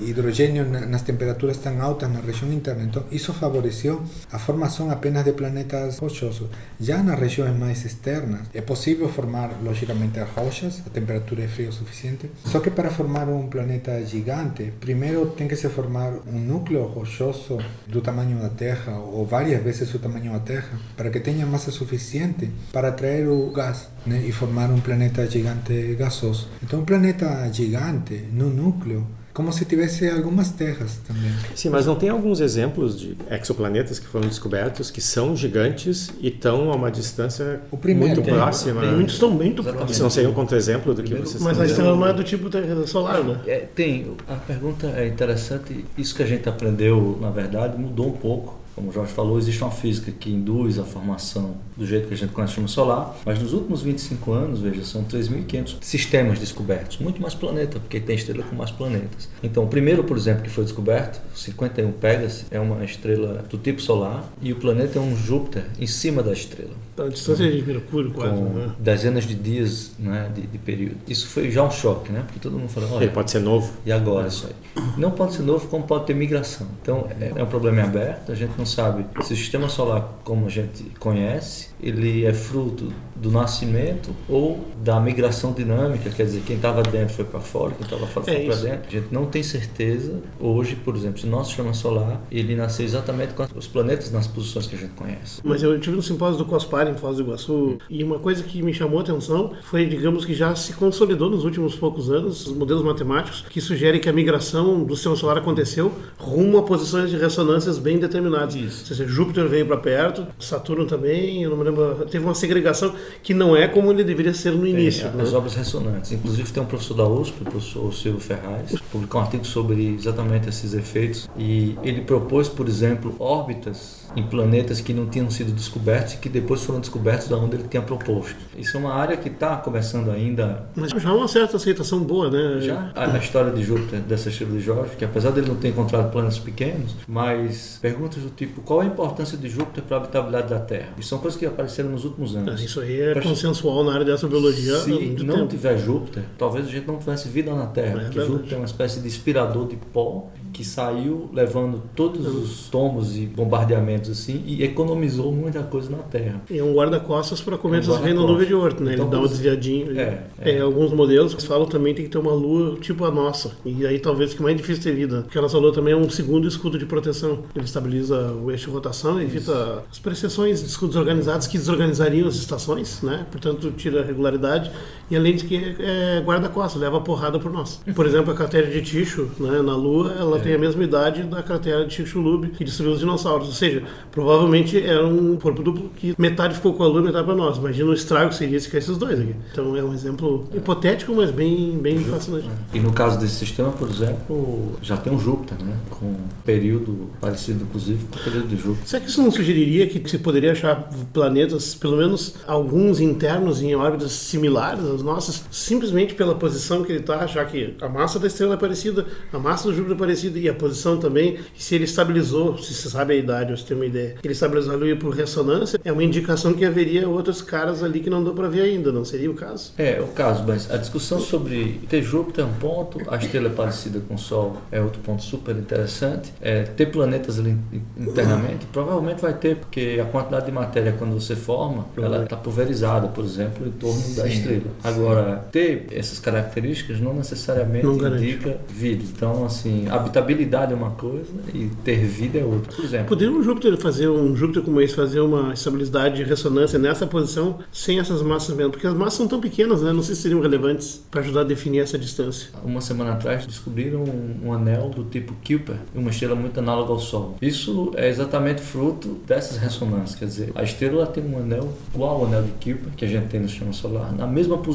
hidrogênio 0.07 0.65
nas 0.65 1.01
temperaturas 1.01 1.57
tão 1.57 1.81
altas 1.81 2.11
na 2.11 2.19
região 2.19 2.51
interna. 2.53 2.83
Então, 2.83 3.03
isso 3.11 3.33
favoreceu 3.33 4.03
a 4.31 4.39
formação 4.39 4.89
apenas 4.91 5.25
de 5.25 5.33
planetas 5.33 5.97
rochosos. 5.97 6.47
Já 6.79 7.01
nas 7.01 7.19
regiões 7.19 7.57
mais 7.57 7.83
externas, 7.83 8.41
é 8.53 8.61
possível 8.61 9.09
formar, 9.09 9.49
logicamente, 9.63 10.19
rochas, 10.35 10.81
a 10.85 10.89
temperatura 10.89 11.43
é 11.43 11.47
fria 11.47 11.69
o 11.69 11.73
suficiente. 11.73 12.29
Só 12.45 12.59
que 12.59 12.69
para 12.69 12.89
formar 12.89 13.27
um 13.27 13.47
planeta 13.47 14.03
gigante, 14.05 14.71
primeiro 14.79 15.27
tem 15.31 15.47
que 15.47 15.55
se 15.55 15.67
formar 15.69 16.13
um 16.27 16.39
núcleo 16.39 16.85
rochoso 16.85 17.57
do 17.87 18.01
tamanho 18.01 18.37
da 18.39 18.49
Terra, 18.49 18.97
ou 18.99 19.25
várias 19.25 19.61
vezes 19.63 19.93
o 19.93 19.99
tamanho 19.99 20.33
da 20.33 20.39
Terra, 20.39 20.79
para 20.95 21.09
que 21.09 21.19
tenha 21.19 21.45
massa 21.45 21.71
suficiente 21.71 22.51
para 22.71 22.89
atrair 22.89 23.27
o 23.27 23.51
gás 23.51 23.87
né, 24.05 24.23
e 24.27 24.31
formar 24.31 24.69
um 24.69 24.79
planeta 24.79 25.25
gigante 25.27 25.95
gasoso. 25.95 26.47
Então, 26.61 26.81
um 26.81 26.85
planeta 26.85 27.22
gigante 27.51 28.15
no 28.31 28.49
núcleo 28.49 29.07
como 29.33 29.51
se 29.51 29.65
tivesse 29.65 30.07
algumas 30.07 30.51
terras 30.51 30.99
também. 31.07 31.31
Sim, 31.55 31.69
mas 31.69 31.87
não 31.87 31.95
tem 31.95 32.09
alguns 32.09 32.39
exemplos 32.39 32.99
de 32.99 33.17
exoplanetas 33.31 33.97
que 33.97 34.05
foram 34.05 34.27
descobertos 34.27 34.91
que 34.91 35.01
são 35.01 35.35
gigantes 35.35 36.13
e 36.21 36.27
estão 36.27 36.71
a 36.71 36.75
uma 36.75 36.91
distância 36.91 37.61
muito 37.71 38.21
tem, 38.21 38.33
próxima? 38.33 38.81
Tem 38.81 38.91
muitos 38.91 39.15
estão 39.15 39.31
muito 39.31 39.63
próximos. 39.63 39.91
Isso 39.91 40.03
não 40.03 40.09
seria 40.11 40.29
um 40.29 40.33
contra-exemplo 40.33 40.93
do 40.93 41.01
que 41.01 41.15
vocês 41.15 41.41
Mas 41.41 41.59
a 41.59 41.65
estrela 41.65 41.95
não 41.95 42.05
é 42.05 42.13
do 42.13 42.23
tipo 42.23 42.47
solar, 42.85 43.23
né? 43.23 43.39
É, 43.47 43.57
tem. 43.57 44.15
A 44.27 44.35
pergunta 44.35 44.87
é 44.95 45.07
interessante. 45.07 45.83
Isso 45.97 46.13
que 46.13 46.21
a 46.21 46.27
gente 46.27 46.47
aprendeu, 46.47 47.17
na 47.19 47.31
verdade, 47.31 47.75
mudou 47.75 48.09
um 48.09 48.17
pouco 48.17 48.62
como 48.75 48.89
o 48.89 48.93
Jorge 48.93 49.11
falou, 49.13 49.37
existe 49.37 49.61
uma 49.61 49.71
física 49.71 50.11
que 50.11 50.29
induz 50.29 50.79
a 50.79 50.83
formação 50.83 51.55
do 51.75 51.85
jeito 51.85 52.07
que 52.07 52.13
a 52.13 52.17
gente 52.17 52.31
conhece 52.31 52.59
o 52.59 52.67
solar, 52.67 53.15
mas 53.25 53.39
nos 53.39 53.53
últimos 53.53 53.81
25 53.81 54.31
anos, 54.31 54.61
veja, 54.61 54.83
são 54.83 55.03
3.500 55.03 55.77
sistemas 55.81 56.39
descobertos, 56.39 56.97
muito 56.97 57.21
mais 57.21 57.33
planeta, 57.33 57.79
porque 57.79 57.99
tem 57.99 58.15
estrela 58.15 58.43
com 58.43 58.55
mais 58.55 58.71
planetas. 58.71 59.29
Então, 59.41 59.63
o 59.63 59.67
primeiro, 59.67 60.03
por 60.03 60.17
exemplo, 60.17 60.43
que 60.43 60.49
foi 60.49 60.63
descoberto, 60.63 61.21
51 61.35 61.91
Pegasus, 61.93 62.45
é 62.51 62.59
uma 62.59 62.83
estrela 62.83 63.43
do 63.49 63.57
tipo 63.57 63.81
solar 63.81 64.31
e 64.41 64.51
o 64.51 64.55
planeta 64.55 64.99
é 64.99 65.01
um 65.01 65.15
Júpiter 65.15 65.65
em 65.79 65.87
cima 65.87 66.21
da 66.21 66.33
estrela. 66.33 66.71
Então, 66.93 67.07
a 67.07 67.09
distância 67.09 67.51
de 67.51 67.61
Mercúrio, 67.63 68.11
quase. 68.11 68.35
Com 68.35 68.43
né? 68.49 68.71
dezenas 68.77 69.25
de 69.25 69.33
dias 69.33 69.91
né, 69.97 70.29
de, 70.33 70.41
de, 70.43 70.57
período. 70.59 70.97
Isso 71.07 71.27
foi 71.27 71.49
já 71.49 71.63
um 71.63 71.71
choque, 71.71 72.11
né? 72.11 72.21
Porque 72.25 72.39
todo 72.39 72.57
mundo 72.57 72.69
falou, 72.69 72.91
olha... 72.93 73.05
Ele 73.05 73.11
pode 73.11 73.31
ser 73.31 73.39
novo. 73.39 73.73
E 73.83 73.91
agora 73.91 74.27
isso 74.27 74.47
aí? 74.47 74.83
Não 74.97 75.09
pode 75.09 75.33
ser 75.33 75.41
novo, 75.41 75.67
como 75.67 75.85
pode 75.85 76.05
ter 76.05 76.13
migração. 76.13 76.67
Então, 76.81 77.07
é, 77.19 77.33
é 77.35 77.43
um 77.43 77.47
problema 77.47 77.81
aberto, 77.83 78.31
a 78.31 78.35
gente 78.35 78.53
não 78.57 78.62
sabe 78.65 79.05
se 79.23 79.33
o 79.33 79.37
sistema 79.37 79.69
solar, 79.69 80.19
como 80.23 80.45
a 80.45 80.49
gente 80.49 80.83
conhece, 80.99 81.72
ele 81.83 82.25
é 82.25 82.33
fruto 82.33 82.91
do 83.15 83.31
nascimento 83.31 84.13
ou 84.27 84.65
da 84.83 84.99
migração 84.99 85.53
dinâmica, 85.53 86.09
quer 86.09 86.25
dizer, 86.25 86.41
quem 86.45 86.57
estava 86.57 86.83
dentro 86.83 87.13
foi 87.13 87.23
para 87.23 87.39
fora, 87.39 87.73
quem 87.73 87.83
estava 87.83 88.05
fora 88.05 88.29
é 88.29 88.35
foi 88.35 88.45
para 88.45 88.55
dentro. 88.55 88.87
A 88.87 88.91
gente 88.91 89.07
não 89.11 89.25
tem 89.25 89.41
certeza 89.41 90.21
hoje, 90.39 90.75
por 90.75 90.95
exemplo, 90.95 91.19
se 91.19 91.25
o 91.25 91.29
nosso 91.29 91.49
sistema 91.49 91.73
solar 91.73 92.21
ele 92.31 92.55
nasceu 92.55 92.85
exatamente 92.85 93.33
com 93.33 93.45
os 93.55 93.67
planetas 93.67 94.11
nas 94.11 94.27
posições 94.27 94.67
que 94.67 94.75
a 94.75 94.77
gente 94.77 94.93
conhece. 94.93 95.41
Mas 95.43 95.63
eu 95.63 95.79
tive 95.79 95.95
no 95.95 96.01
simpósio 96.01 96.37
do 96.37 96.45
COSPAR 96.45 96.89
em 96.89 96.95
Foz 96.95 97.17
do 97.17 97.23
Iguaçu 97.23 97.77
e 97.89 98.03
uma 98.03 98.19
coisa 98.19 98.43
que 98.43 98.61
me 98.61 98.73
chamou 98.73 98.99
a 98.99 99.01
atenção 99.03 99.53
foi, 99.63 99.85
digamos 99.85 100.25
que 100.25 100.33
já 100.33 100.53
se 100.55 100.73
consolidou 100.73 101.29
nos 101.29 101.45
últimos 101.45 101.75
poucos 101.75 102.11
anos, 102.11 102.47
os 102.47 102.55
modelos 102.55 102.83
matemáticos 102.83 103.45
que 103.49 103.61
sugerem 103.61 104.01
que 104.01 104.09
a 104.09 104.13
migração 104.13 104.83
do 104.83 104.95
sistema 104.95 105.15
solar 105.15 105.37
aconteceu 105.37 105.91
rumo 106.17 106.57
a 106.57 106.63
posições 106.63 107.09
de 107.09 107.17
ressonâncias 107.17 107.77
bem 107.77 107.97
determinadas. 107.97 108.55
Isso. 108.55 108.81
Ou 108.81 108.87
seja, 108.87 109.07
Júpiter 109.07 109.47
veio 109.47 109.65
para 109.65 109.77
perto, 109.77 110.27
Saturno 110.39 110.85
também, 110.85 111.43
eu 111.43 111.49
não 111.49 111.57
me 111.57 111.63
lembro, 111.63 111.72
teve 112.09 112.23
uma 112.23 112.35
segregação 112.35 112.93
que 113.21 113.33
não 113.33 113.55
é 113.55 113.67
como 113.67 113.91
ele 113.91 114.03
deveria 114.03 114.33
ser 114.33 114.51
no 114.51 114.65
início. 114.65 115.07
Tem, 115.07 115.17
né? 115.17 115.23
As 115.23 115.33
obras 115.33 115.55
ressonantes. 115.55 116.11
Inclusive 116.11 116.51
tem 116.51 116.63
um 116.63 116.65
professor 116.65 116.95
da 116.95 117.07
USP, 117.07 117.41
o 117.41 117.45
professor 117.45 117.93
Silvio 117.93 118.19
Ferraz, 118.19 118.75
publicou 118.91 119.21
um 119.21 119.23
artigo 119.23 119.45
sobre 119.45 119.95
exatamente 119.95 120.49
esses 120.49 120.73
efeitos 120.73 121.29
e 121.37 121.77
ele 121.83 122.01
propôs, 122.01 122.47
por 122.49 122.67
exemplo, 122.67 123.15
órbitas 123.19 124.03
em 124.15 124.23
planetas 124.23 124.79
que 124.79 124.93
não 124.93 125.07
tinham 125.07 125.29
sido 125.29 125.51
descobertos 125.51 126.13
e 126.13 126.17
que 126.17 126.29
depois 126.29 126.63
foram 126.63 126.79
descobertos 126.79 127.27
da 127.27 127.37
onde 127.37 127.55
ele 127.55 127.67
tinha 127.67 127.81
proposto. 127.81 128.35
Isso 128.57 128.77
é 128.77 128.79
uma 128.79 128.93
área 128.93 129.17
que 129.17 129.29
está 129.29 129.57
começando 129.57 130.11
ainda. 130.11 130.65
Mas 130.75 130.91
já 130.91 131.09
há 131.09 131.13
uma 131.13 131.27
certa 131.27 131.57
aceitação 131.57 131.99
boa, 131.99 132.29
né? 132.29 132.61
Já. 132.61 132.91
A, 132.95 133.11
a 133.13 133.17
história 133.17 133.51
de 133.51 133.63
Júpiter, 133.63 133.99
dessa 134.01 134.29
estrela 134.29 134.53
de 134.53 134.59
Jorge, 134.59 134.95
que 134.95 135.05
apesar 135.05 135.31
dele 135.31 135.47
não 135.47 135.55
ter 135.55 135.69
encontrado 135.69 136.11
planetas 136.11 136.39
pequenos, 136.39 136.95
mas 137.07 137.79
perguntas 137.81 138.21
do 138.21 138.29
tipo: 138.29 138.61
qual 138.61 138.81
a 138.81 138.85
importância 138.85 139.37
de 139.37 139.49
Júpiter 139.49 139.83
para 139.83 139.97
a 139.97 139.99
habitabilidade 140.01 140.49
da 140.49 140.59
Terra? 140.59 140.89
Isso 140.97 141.09
são 141.09 141.19
coisas 141.19 141.39
que 141.39 141.45
apareceram 141.63 141.89
nos 141.89 142.05
últimos 142.05 142.35
anos. 142.35 142.61
Isso 142.61 142.79
aí 142.81 143.01
é 143.01 143.21
consensual 143.21 143.83
na 143.83 143.93
área 143.93 144.05
dessa 144.05 144.27
biologia. 144.27 144.75
Se 144.77 144.91
não 145.23 145.35
tempo. 145.35 145.47
tiver 145.47 145.77
Júpiter, 145.77 146.23
talvez 146.37 146.67
a 146.67 146.69
gente 146.69 146.85
não 146.85 146.97
tivesse 146.97 147.29
vida 147.29 147.53
na 147.53 147.67
Terra, 147.67 148.01
é, 148.01 148.03
porque. 148.05 148.21
Júpiter 148.21 148.53
é 148.53 148.57
uma 148.57 148.65
espécie 148.65 148.99
de 148.99 149.07
inspirador 149.07 149.67
de 149.67 149.75
pó 149.75 150.29
que 150.53 150.63
saiu 150.63 151.29
levando 151.33 151.81
todos 151.95 152.25
os 152.27 152.69
tomos 152.69 153.17
e 153.17 153.25
bombardeamentos 153.25 154.11
assim 154.11 154.43
e 154.45 154.63
economizou 154.63 155.31
muita 155.31 155.63
coisa 155.63 155.89
na 155.89 155.97
Terra. 156.03 156.41
E 156.49 156.59
é 156.59 156.63
um 156.63 156.73
guarda-costas 156.73 157.41
para 157.41 157.57
cometas 157.57 157.89
é 157.89 157.91
um 157.91 157.97
vêm 158.01 158.13
na 158.13 158.21
nuvem 158.21 158.47
de 158.47 158.53
Oort, 158.53 158.79
né? 158.79 158.93
Então, 158.93 159.05
Ele 159.05 159.11
dá 159.11 159.19
uma 159.19 159.27
desviadinha. 159.27 159.91
É, 159.91 160.23
é. 160.39 160.51
é, 160.57 160.59
alguns 160.61 160.93
modelos 160.93 161.33
falam 161.43 161.65
também 161.65 161.93
tem 161.93 162.05
que 162.05 162.11
ter 162.11 162.17
uma 162.17 162.33
lua 162.33 162.77
tipo 162.79 163.03
a 163.03 163.11
nossa. 163.11 163.51
E 163.65 163.85
aí 163.85 163.99
talvez 163.99 164.31
fique 164.31 164.43
mais 164.43 164.55
difícil 164.55 164.83
ter 164.83 164.93
vida. 164.93 165.23
Porque 165.23 165.37
a 165.37 165.41
nossa 165.41 165.57
lua 165.57 165.73
também 165.73 165.93
é 165.93 165.97
um 165.97 166.09
segundo 166.09 166.47
escudo 166.47 166.77
de 166.77 166.85
proteção. 166.85 167.39
Ele 167.55 167.65
estabiliza 167.65 168.33
o 168.33 168.51
eixo 168.51 168.67
de 168.67 168.71
rotação 168.71 169.19
e 169.19 169.23
evita 169.23 169.51
Isso. 169.51 169.81
as 169.91 169.99
precessões 169.99 170.61
de 170.61 170.67
escudos 170.67 170.95
organizados 170.95 171.47
que 171.47 171.57
desorganizariam 171.57 172.27
as 172.27 172.35
estações, 172.35 173.01
né? 173.01 173.25
Portanto, 173.31 173.71
tira 173.71 174.01
a 174.01 174.05
regularidade. 174.05 174.71
E 175.13 175.15
além 175.15 175.35
de 175.35 175.43
que 175.45 175.75
é 175.77 176.23
guarda-costas, 176.25 176.81
leva 176.81 176.99
porrada 176.99 177.37
por 177.37 177.53
nós. 177.53 177.79
Por 177.93 178.07
exemplo, 178.07 178.33
a 178.33 178.35
cratera 178.35 178.65
de 178.65 178.81
Ticho, 178.81 179.29
né, 179.39 179.61
na 179.61 179.75
Lua, 179.75 180.11
ela 180.17 180.39
tem 180.39 180.55
a 180.55 180.57
mesma 180.57 180.83
idade 180.83 181.21
da 181.21 181.43
cratera 181.43 181.85
de 181.85 181.93
Chicxulub, 181.93 182.47
que 182.47 182.63
destruiu 182.63 182.93
os 182.93 182.99
dinossauros. 182.99 183.47
Ou 183.47 183.53
seja, 183.53 183.83
provavelmente 184.11 184.81
era 184.81 185.05
um 185.05 185.35
corpo 185.35 185.61
duplo 185.61 185.91
que 185.95 186.15
metade 186.17 186.55
ficou 186.55 186.73
com 186.73 186.81
a 186.81 186.87
Lua 186.87 187.01
e 187.01 187.03
metade 187.03 187.25
para 187.25 187.35
nós. 187.35 187.57
Imagina 187.57 187.91
o 187.91 187.93
estrago 187.93 188.29
que 188.29 188.35
seria 188.37 188.59
se 188.59 188.67
caísse 188.67 188.89
os 188.89 188.97
dois 188.97 189.19
aqui. 189.19 189.35
Então 189.51 189.77
é 189.77 189.83
um 189.83 189.93
exemplo 189.93 190.47
hipotético, 190.51 191.13
mas 191.13 191.29
bem, 191.29 191.77
bem 191.77 191.99
fascinante. 191.99 192.49
E 192.73 192.79
no 192.79 192.91
caso 192.91 193.19
desse 193.19 193.35
sistema, 193.35 193.69
por 193.69 193.87
exemplo, 193.87 194.71
já 194.81 194.97
tem 194.97 195.13
um 195.13 195.19
Júpiter, 195.19 195.63
né? 195.63 195.77
Com 195.91 196.07
um 196.07 196.17
período 196.43 197.11
parecido, 197.21 197.65
inclusive, 197.65 198.03
com 198.05 198.17
o 198.17 198.23
período 198.23 198.47
de 198.47 198.57
Júpiter. 198.57 198.87
Será 198.87 199.03
que 199.03 199.11
isso 199.11 199.21
não 199.21 199.29
sugeriria 199.29 199.85
que 199.85 200.09
se 200.09 200.17
poderia 200.17 200.53
achar 200.53 200.89
planetas, 201.13 201.75
pelo 201.75 201.97
menos 201.97 202.33
alguns 202.47 202.99
internos 202.99 203.61
em 203.61 203.75
órbitas 203.75 204.11
similares 204.11 205.02
nossas, 205.03 205.43
simplesmente 205.51 206.13
pela 206.13 206.35
posição 206.35 206.83
que 206.83 206.91
ele 206.91 206.99
está, 206.99 207.25
já 207.27 207.43
que 207.45 207.75
a 207.81 207.89
massa 207.89 208.19
da 208.19 208.27
estrela 208.27 208.55
é 208.55 208.57
parecida, 208.57 209.05
a 209.31 209.39
massa 209.39 209.67
do 209.67 209.75
Júpiter 209.75 209.95
é 209.95 209.99
parecida 209.99 210.39
e 210.39 210.49
a 210.49 210.53
posição 210.53 210.97
também, 210.97 211.37
se 211.57 211.75
ele 211.75 211.83
estabilizou, 211.83 212.57
se 212.57 212.73
você 212.73 212.89
sabe 212.89 213.13
a 213.13 213.17
idade, 213.17 213.51
ou 213.51 213.57
se 213.57 213.65
tem 213.65 213.75
uma 213.75 213.85
ideia, 213.85 214.15
ele 214.23 214.33
estabilizou 214.33 214.73
ali 214.73 214.95
por 214.95 215.13
ressonância, 215.13 215.79
é 215.83 215.91
uma 215.91 216.03
indicação 216.03 216.53
que 216.53 216.65
haveria 216.65 217.07
outros 217.07 217.41
caras 217.41 217.83
ali 217.83 217.99
que 217.99 218.09
não 218.09 218.23
deu 218.23 218.33
para 218.33 218.47
ver 218.47 218.61
ainda, 218.61 218.91
não 218.91 219.05
seria 219.05 219.29
o 219.29 219.33
caso? 219.33 219.73
É, 219.77 219.99
o 220.01 220.07
caso, 220.07 220.43
mas 220.47 220.71
a 220.71 220.77
discussão 220.77 221.19
sobre 221.19 221.81
ter 221.89 222.01
Júpiter 222.01 222.45
é 222.45 222.47
um 222.47 222.53
ponto, 222.53 222.99
a 223.07 223.17
estrela 223.17 223.47
é 223.47 223.51
parecida 223.51 223.99
com 224.07 224.15
o 224.15 224.17
Sol 224.17 224.57
é 224.71 224.79
outro 224.81 225.01
ponto 225.01 225.21
super 225.21 225.55
interessante, 225.55 226.33
é, 226.41 226.63
ter 226.63 226.87
planetas 226.87 227.39
ali 227.39 227.57
internamente, 227.97 228.65
provavelmente 228.71 229.21
vai 229.21 229.33
ter, 229.33 229.57
porque 229.57 229.99
a 230.01 230.05
quantidade 230.05 230.45
de 230.45 230.51
matéria 230.51 230.93
quando 230.97 231.13
você 231.13 231.35
forma, 231.35 231.85
ela 231.97 232.23
está 232.23 232.37
pulverizada, 232.37 233.07
por 233.07 233.23
exemplo, 233.23 233.67
em 233.67 233.71
torno 233.71 233.99
sim, 233.99 234.15
da 234.15 234.27
estrela. 234.27 234.63
Agora, 234.83 235.45
ter 235.51 235.87
essas 235.91 236.19
características 236.19 236.99
não 236.99 237.13
necessariamente 237.13 237.85
não 237.85 237.95
indica 237.95 238.57
vida. 238.67 239.03
Então, 239.03 239.45
assim, 239.45 239.87
habitabilidade 239.89 240.73
é 240.73 240.75
uma 240.75 240.91
coisa 240.91 241.31
e 241.53 241.69
ter 241.83 242.03
vida 242.05 242.39
é 242.39 242.43
outra. 242.43 242.73
Por 242.73 242.83
exemplo, 242.83 243.07
poderia 243.07 243.33
um 243.33 243.41
Júpiter 243.41 243.77
fazer 243.77 244.09
um 244.09 244.35
Júpiter 244.35 244.63
como 244.63 244.81
esse 244.81 244.93
fazer 244.93 245.21
uma 245.21 245.53
estabilidade 245.53 246.17
de 246.17 246.23
ressonância 246.23 246.77
nessa 246.77 247.07
posição 247.07 247.59
sem 247.71 247.99
essas 247.99 248.21
massas 248.21 248.55
mesmo, 248.55 248.71
porque 248.71 248.87
as 248.87 248.93
massas 248.93 249.15
são 249.15 249.27
tão 249.27 249.39
pequenas, 249.39 249.81
né? 249.81 249.93
Não 249.93 250.03
sei 250.03 250.15
se 250.15 250.21
seriam 250.23 250.41
relevantes 250.41 251.01
para 251.09 251.21
ajudar 251.21 251.41
a 251.41 251.45
definir 251.45 251.79
essa 251.79 251.97
distância. 251.97 252.49
Uma 252.63 252.81
semana 252.81 253.13
atrás 253.13 253.45
descobriram 253.45 254.03
um, 254.03 254.47
um 254.47 254.53
anel 254.53 254.89
do 254.89 255.03
tipo 255.03 255.33
Kuiper, 255.45 255.77
uma 255.95 256.09
estrela 256.09 256.35
muito 256.35 256.59
análoga 256.59 256.91
ao 256.91 256.99
Sol. 256.99 257.37
Isso 257.41 257.91
é 257.95 258.09
exatamente 258.09 258.61
fruto 258.61 259.19
dessas 259.25 259.57
ressonâncias, 259.57 260.15
quer 260.15 260.25
dizer, 260.25 260.51
a 260.55 260.63
estrela 260.63 261.05
tem 261.05 261.23
um 261.23 261.37
anel 261.37 261.73
igual 261.93 262.17
ao 262.17 262.25
anel 262.25 262.43
de 262.43 262.51
Kuiper 262.63 262.91
que 262.95 263.05
a 263.05 263.07
gente 263.07 263.27
tem 263.27 263.39
no 263.39 263.47
sistema 263.47 263.71
solar, 263.71 264.13
na 264.13 264.27
mesma 264.27 264.57
posição. 264.57 264.72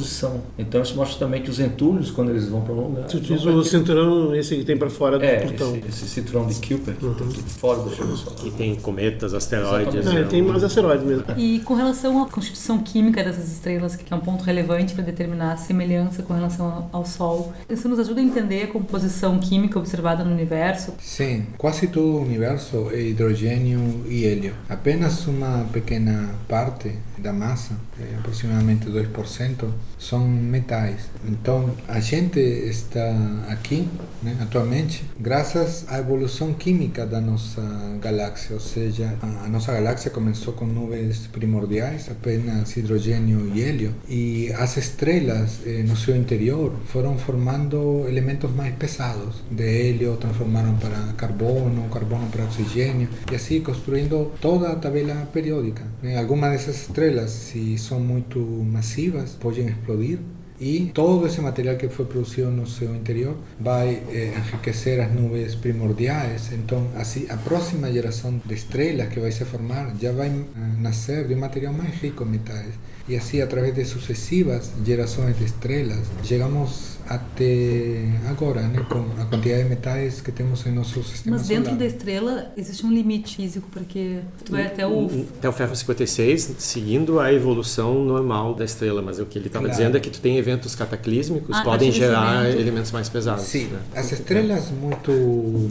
Então 0.59 0.83
isso 0.83 0.97
mostra 0.97 1.19
também 1.19 1.43
que 1.43 1.51
os 1.51 1.61
entulhos, 1.61 2.11
quando 2.11 2.31
eles 2.31 2.49
vão 2.49 2.61
para 2.63 2.75
um 2.75 2.89
lugar, 2.89 3.07
tu 3.07 3.21
diz 3.21 3.45
o 3.45 3.65
cinturão 3.65 4.35
esse 4.35 4.57
que 4.57 4.65
tem 4.65 4.77
para 4.77 4.91
fora 4.91 5.19
do 5.19 5.25
é, 5.25 5.41
portão. 5.41 5.77
Esse, 5.77 5.89
esse 5.89 6.09
cinturão 6.09 6.47
de 6.47 6.55
Kuiper 6.55 6.95
que 6.95 7.05
uhum. 7.05 7.15
tem 7.15 7.29
aqui 7.29 7.43
fora 7.43 7.81
do 7.81 7.91
sistema 7.91 8.17
solar. 8.17 8.39
Que 8.39 8.51
tem 8.51 8.75
cometas, 8.77 9.35
asteroides. 9.35 10.07
É, 10.07 10.25
tem 10.25 10.43
mais 10.43 10.63
asteroides 10.65 11.07
mesmo. 11.07 11.25
E 11.37 11.61
com 11.61 11.75
relação 11.75 12.23
à 12.23 12.27
constituição 12.27 12.79
química 12.79 13.23
dessas 13.23 13.51
estrelas, 13.53 13.97
que 13.97 14.13
é 14.13 14.17
um 14.17 14.21
ponto 14.21 14.45
relevante 14.45 14.95
para 14.95 15.05
determinar 15.05 15.53
a 15.53 15.57
semelhança 15.57 16.23
com 16.23 16.35
relação 16.35 16.89
ao 16.93 17.05
Sol, 17.05 17.53
isso 17.69 17.89
nos 17.89 17.99
ajuda 17.99 18.21
a 18.21 18.25
entender 18.25 18.65
a 18.65 18.67
composição 18.69 19.39
química 19.39 19.79
observada 19.79 20.25
no 20.25 20.33
universo? 20.33 20.95
Sim, 21.01 21.47
quase 21.57 21.87
todo 21.89 22.07
o 22.07 22.23
universo 22.23 22.91
é 22.93 23.01
hidrogênio 23.01 24.05
e 24.09 24.25
hélio. 24.25 24.55
Apenas 24.69 25.27
uma 25.27 25.67
pequena 25.73 26.35
parte 26.49 26.93
da 27.19 27.33
massa, 27.33 27.75
é 28.01 28.17
aproximadamente 28.19 28.87
2%, 28.87 29.69
são 29.99 30.27
metais. 30.27 31.11
Então, 31.27 31.75
a 31.87 32.01
gente 32.01 32.39
está 32.39 33.15
aqui, 33.49 33.89
né, 34.23 34.37
atualmente, 34.41 35.05
graças 35.19 35.85
à 35.89 35.99
evolução 35.99 36.55
química 36.55 37.05
da 37.05 37.21
nossa 37.21 37.63
galáxia, 38.01 38.55
ou 38.55 38.61
seja, 38.61 39.15
a 39.23 39.49
nossa 39.49 39.73
galáxia 39.73 40.11
começou 40.11 40.53
com 40.55 40.67
nuvens 40.67 41.27
primordiais, 41.27 42.09
apenas 42.11 42.77
hidrogênio 42.77 43.51
e 43.55 43.63
hélio, 43.63 43.95
e 44.09 44.53
as 44.53 44.77
estrelas 44.77 45.61
eh, 45.67 45.83
no 45.87 45.97
seu 45.97 46.17
interior 46.17 46.73
foram 46.87 47.19
formando 47.19 48.05
elementos 48.09 48.51
mais 48.55 48.75
pesados. 48.77 49.43
De 49.51 49.65
hélio 49.65 50.17
transformaram 50.17 50.77
para 50.77 51.13
carbono, 51.17 51.89
carbono 51.89 52.29
para 52.29 52.45
oxigênio, 52.45 53.09
e 53.31 53.35
assim 53.35 53.61
construindo 53.61 54.33
toda 54.41 54.69
a 54.69 54.77
tabela 54.77 55.29
periódica. 55.33 55.83
Né? 56.03 56.19
Algumas 56.19 56.53
dessas 56.53 56.83
estrelas, 56.83 57.31
se 57.31 57.77
são 57.79 58.01
muito 58.01 58.39
massivas, 58.39 59.33
podem 59.33 59.67
explodir 59.67 59.88
y 60.61 60.87
todo 60.87 61.27
ese 61.27 61.41
material 61.41 61.77
que 61.77 61.89
fue 61.89 62.07
producido 62.07 62.51
no 62.51 62.67
seu 62.67 62.93
interior 62.95 63.37
vai 63.61 64.03
eh, 64.11 64.35
enriquecer 64.37 65.01
as 65.01 65.13
nuvens 65.13 65.55
primordiais. 65.55 66.51
Então, 66.53 66.89
assim, 66.97 67.27
a 67.31 67.37
próxima 67.37 67.93
geração 67.93 68.41
de 68.45 68.55
estrelas 68.55 69.09
que 69.09 69.21
vai 69.21 69.31
se 69.31 69.45
formar 69.45 69.95
já 70.01 70.11
vai 70.11 70.33
nascer 70.79 71.29
de 71.29 71.35
um 71.35 71.39
material 71.39 71.73
mais 71.73 71.95
rico 72.01 72.25
em 72.25 72.31
metais. 72.31 72.75
E 73.09 73.17
assim, 73.17 73.41
através 73.41 73.75
de 73.75 73.85
sucessivas 73.85 74.73
gerações 74.85 75.39
de 75.39 75.45
estrelas, 75.45 76.07
chegamos 76.25 76.98
até 77.09 78.07
agora, 78.29 78.63
né, 78.63 78.85
com 78.89 78.99
a 79.21 79.25
quantidade 79.25 79.63
de 79.63 79.69
metais 79.69 80.21
que 80.21 80.31
temos 80.31 80.67
em 80.67 80.73
nosso 80.73 81.03
sistema 81.03 81.39
Mas 81.39 81.49
dentro 81.49 81.65
solar. 81.65 81.79
da 81.79 81.87
estrela 81.87 82.53
existe 82.57 82.85
um 82.85 82.93
limite 82.93 83.37
físico, 83.37 83.67
porque 83.73 84.19
tu 84.45 84.53
vai 84.53 84.67
até 84.67 84.87
o... 84.87 85.07
Até 85.39 85.49
o 85.49 85.53
ferro 85.53 85.75
56, 85.75 86.57
seguindo 86.59 87.19
a 87.19 87.33
evolução 87.33 88.05
normal 88.05 88.55
da 88.55 88.65
estrela, 88.65 89.01
mas 89.01 89.19
o 89.19 89.25
que 89.25 89.39
ele 89.39 89.47
estava 89.47 89.65
claro. 89.65 89.79
dizendo 89.79 89.97
é 89.97 90.01
que 90.01 90.11
tu 90.11 90.21
tem 90.21 90.37
eventos 90.37 90.75
cataclísmicos, 90.75 91.57
ah, 91.57 91.63
podem 91.63 91.91
gerar 91.91 92.45
evento. 92.45 92.61
elementos 92.61 92.93
mais 92.93 93.09
pesados. 93.09 93.45
Sim, 93.45 93.69
né? 93.69 93.79
as 93.95 94.13
estrelas 94.13 94.71
muito 94.71 95.11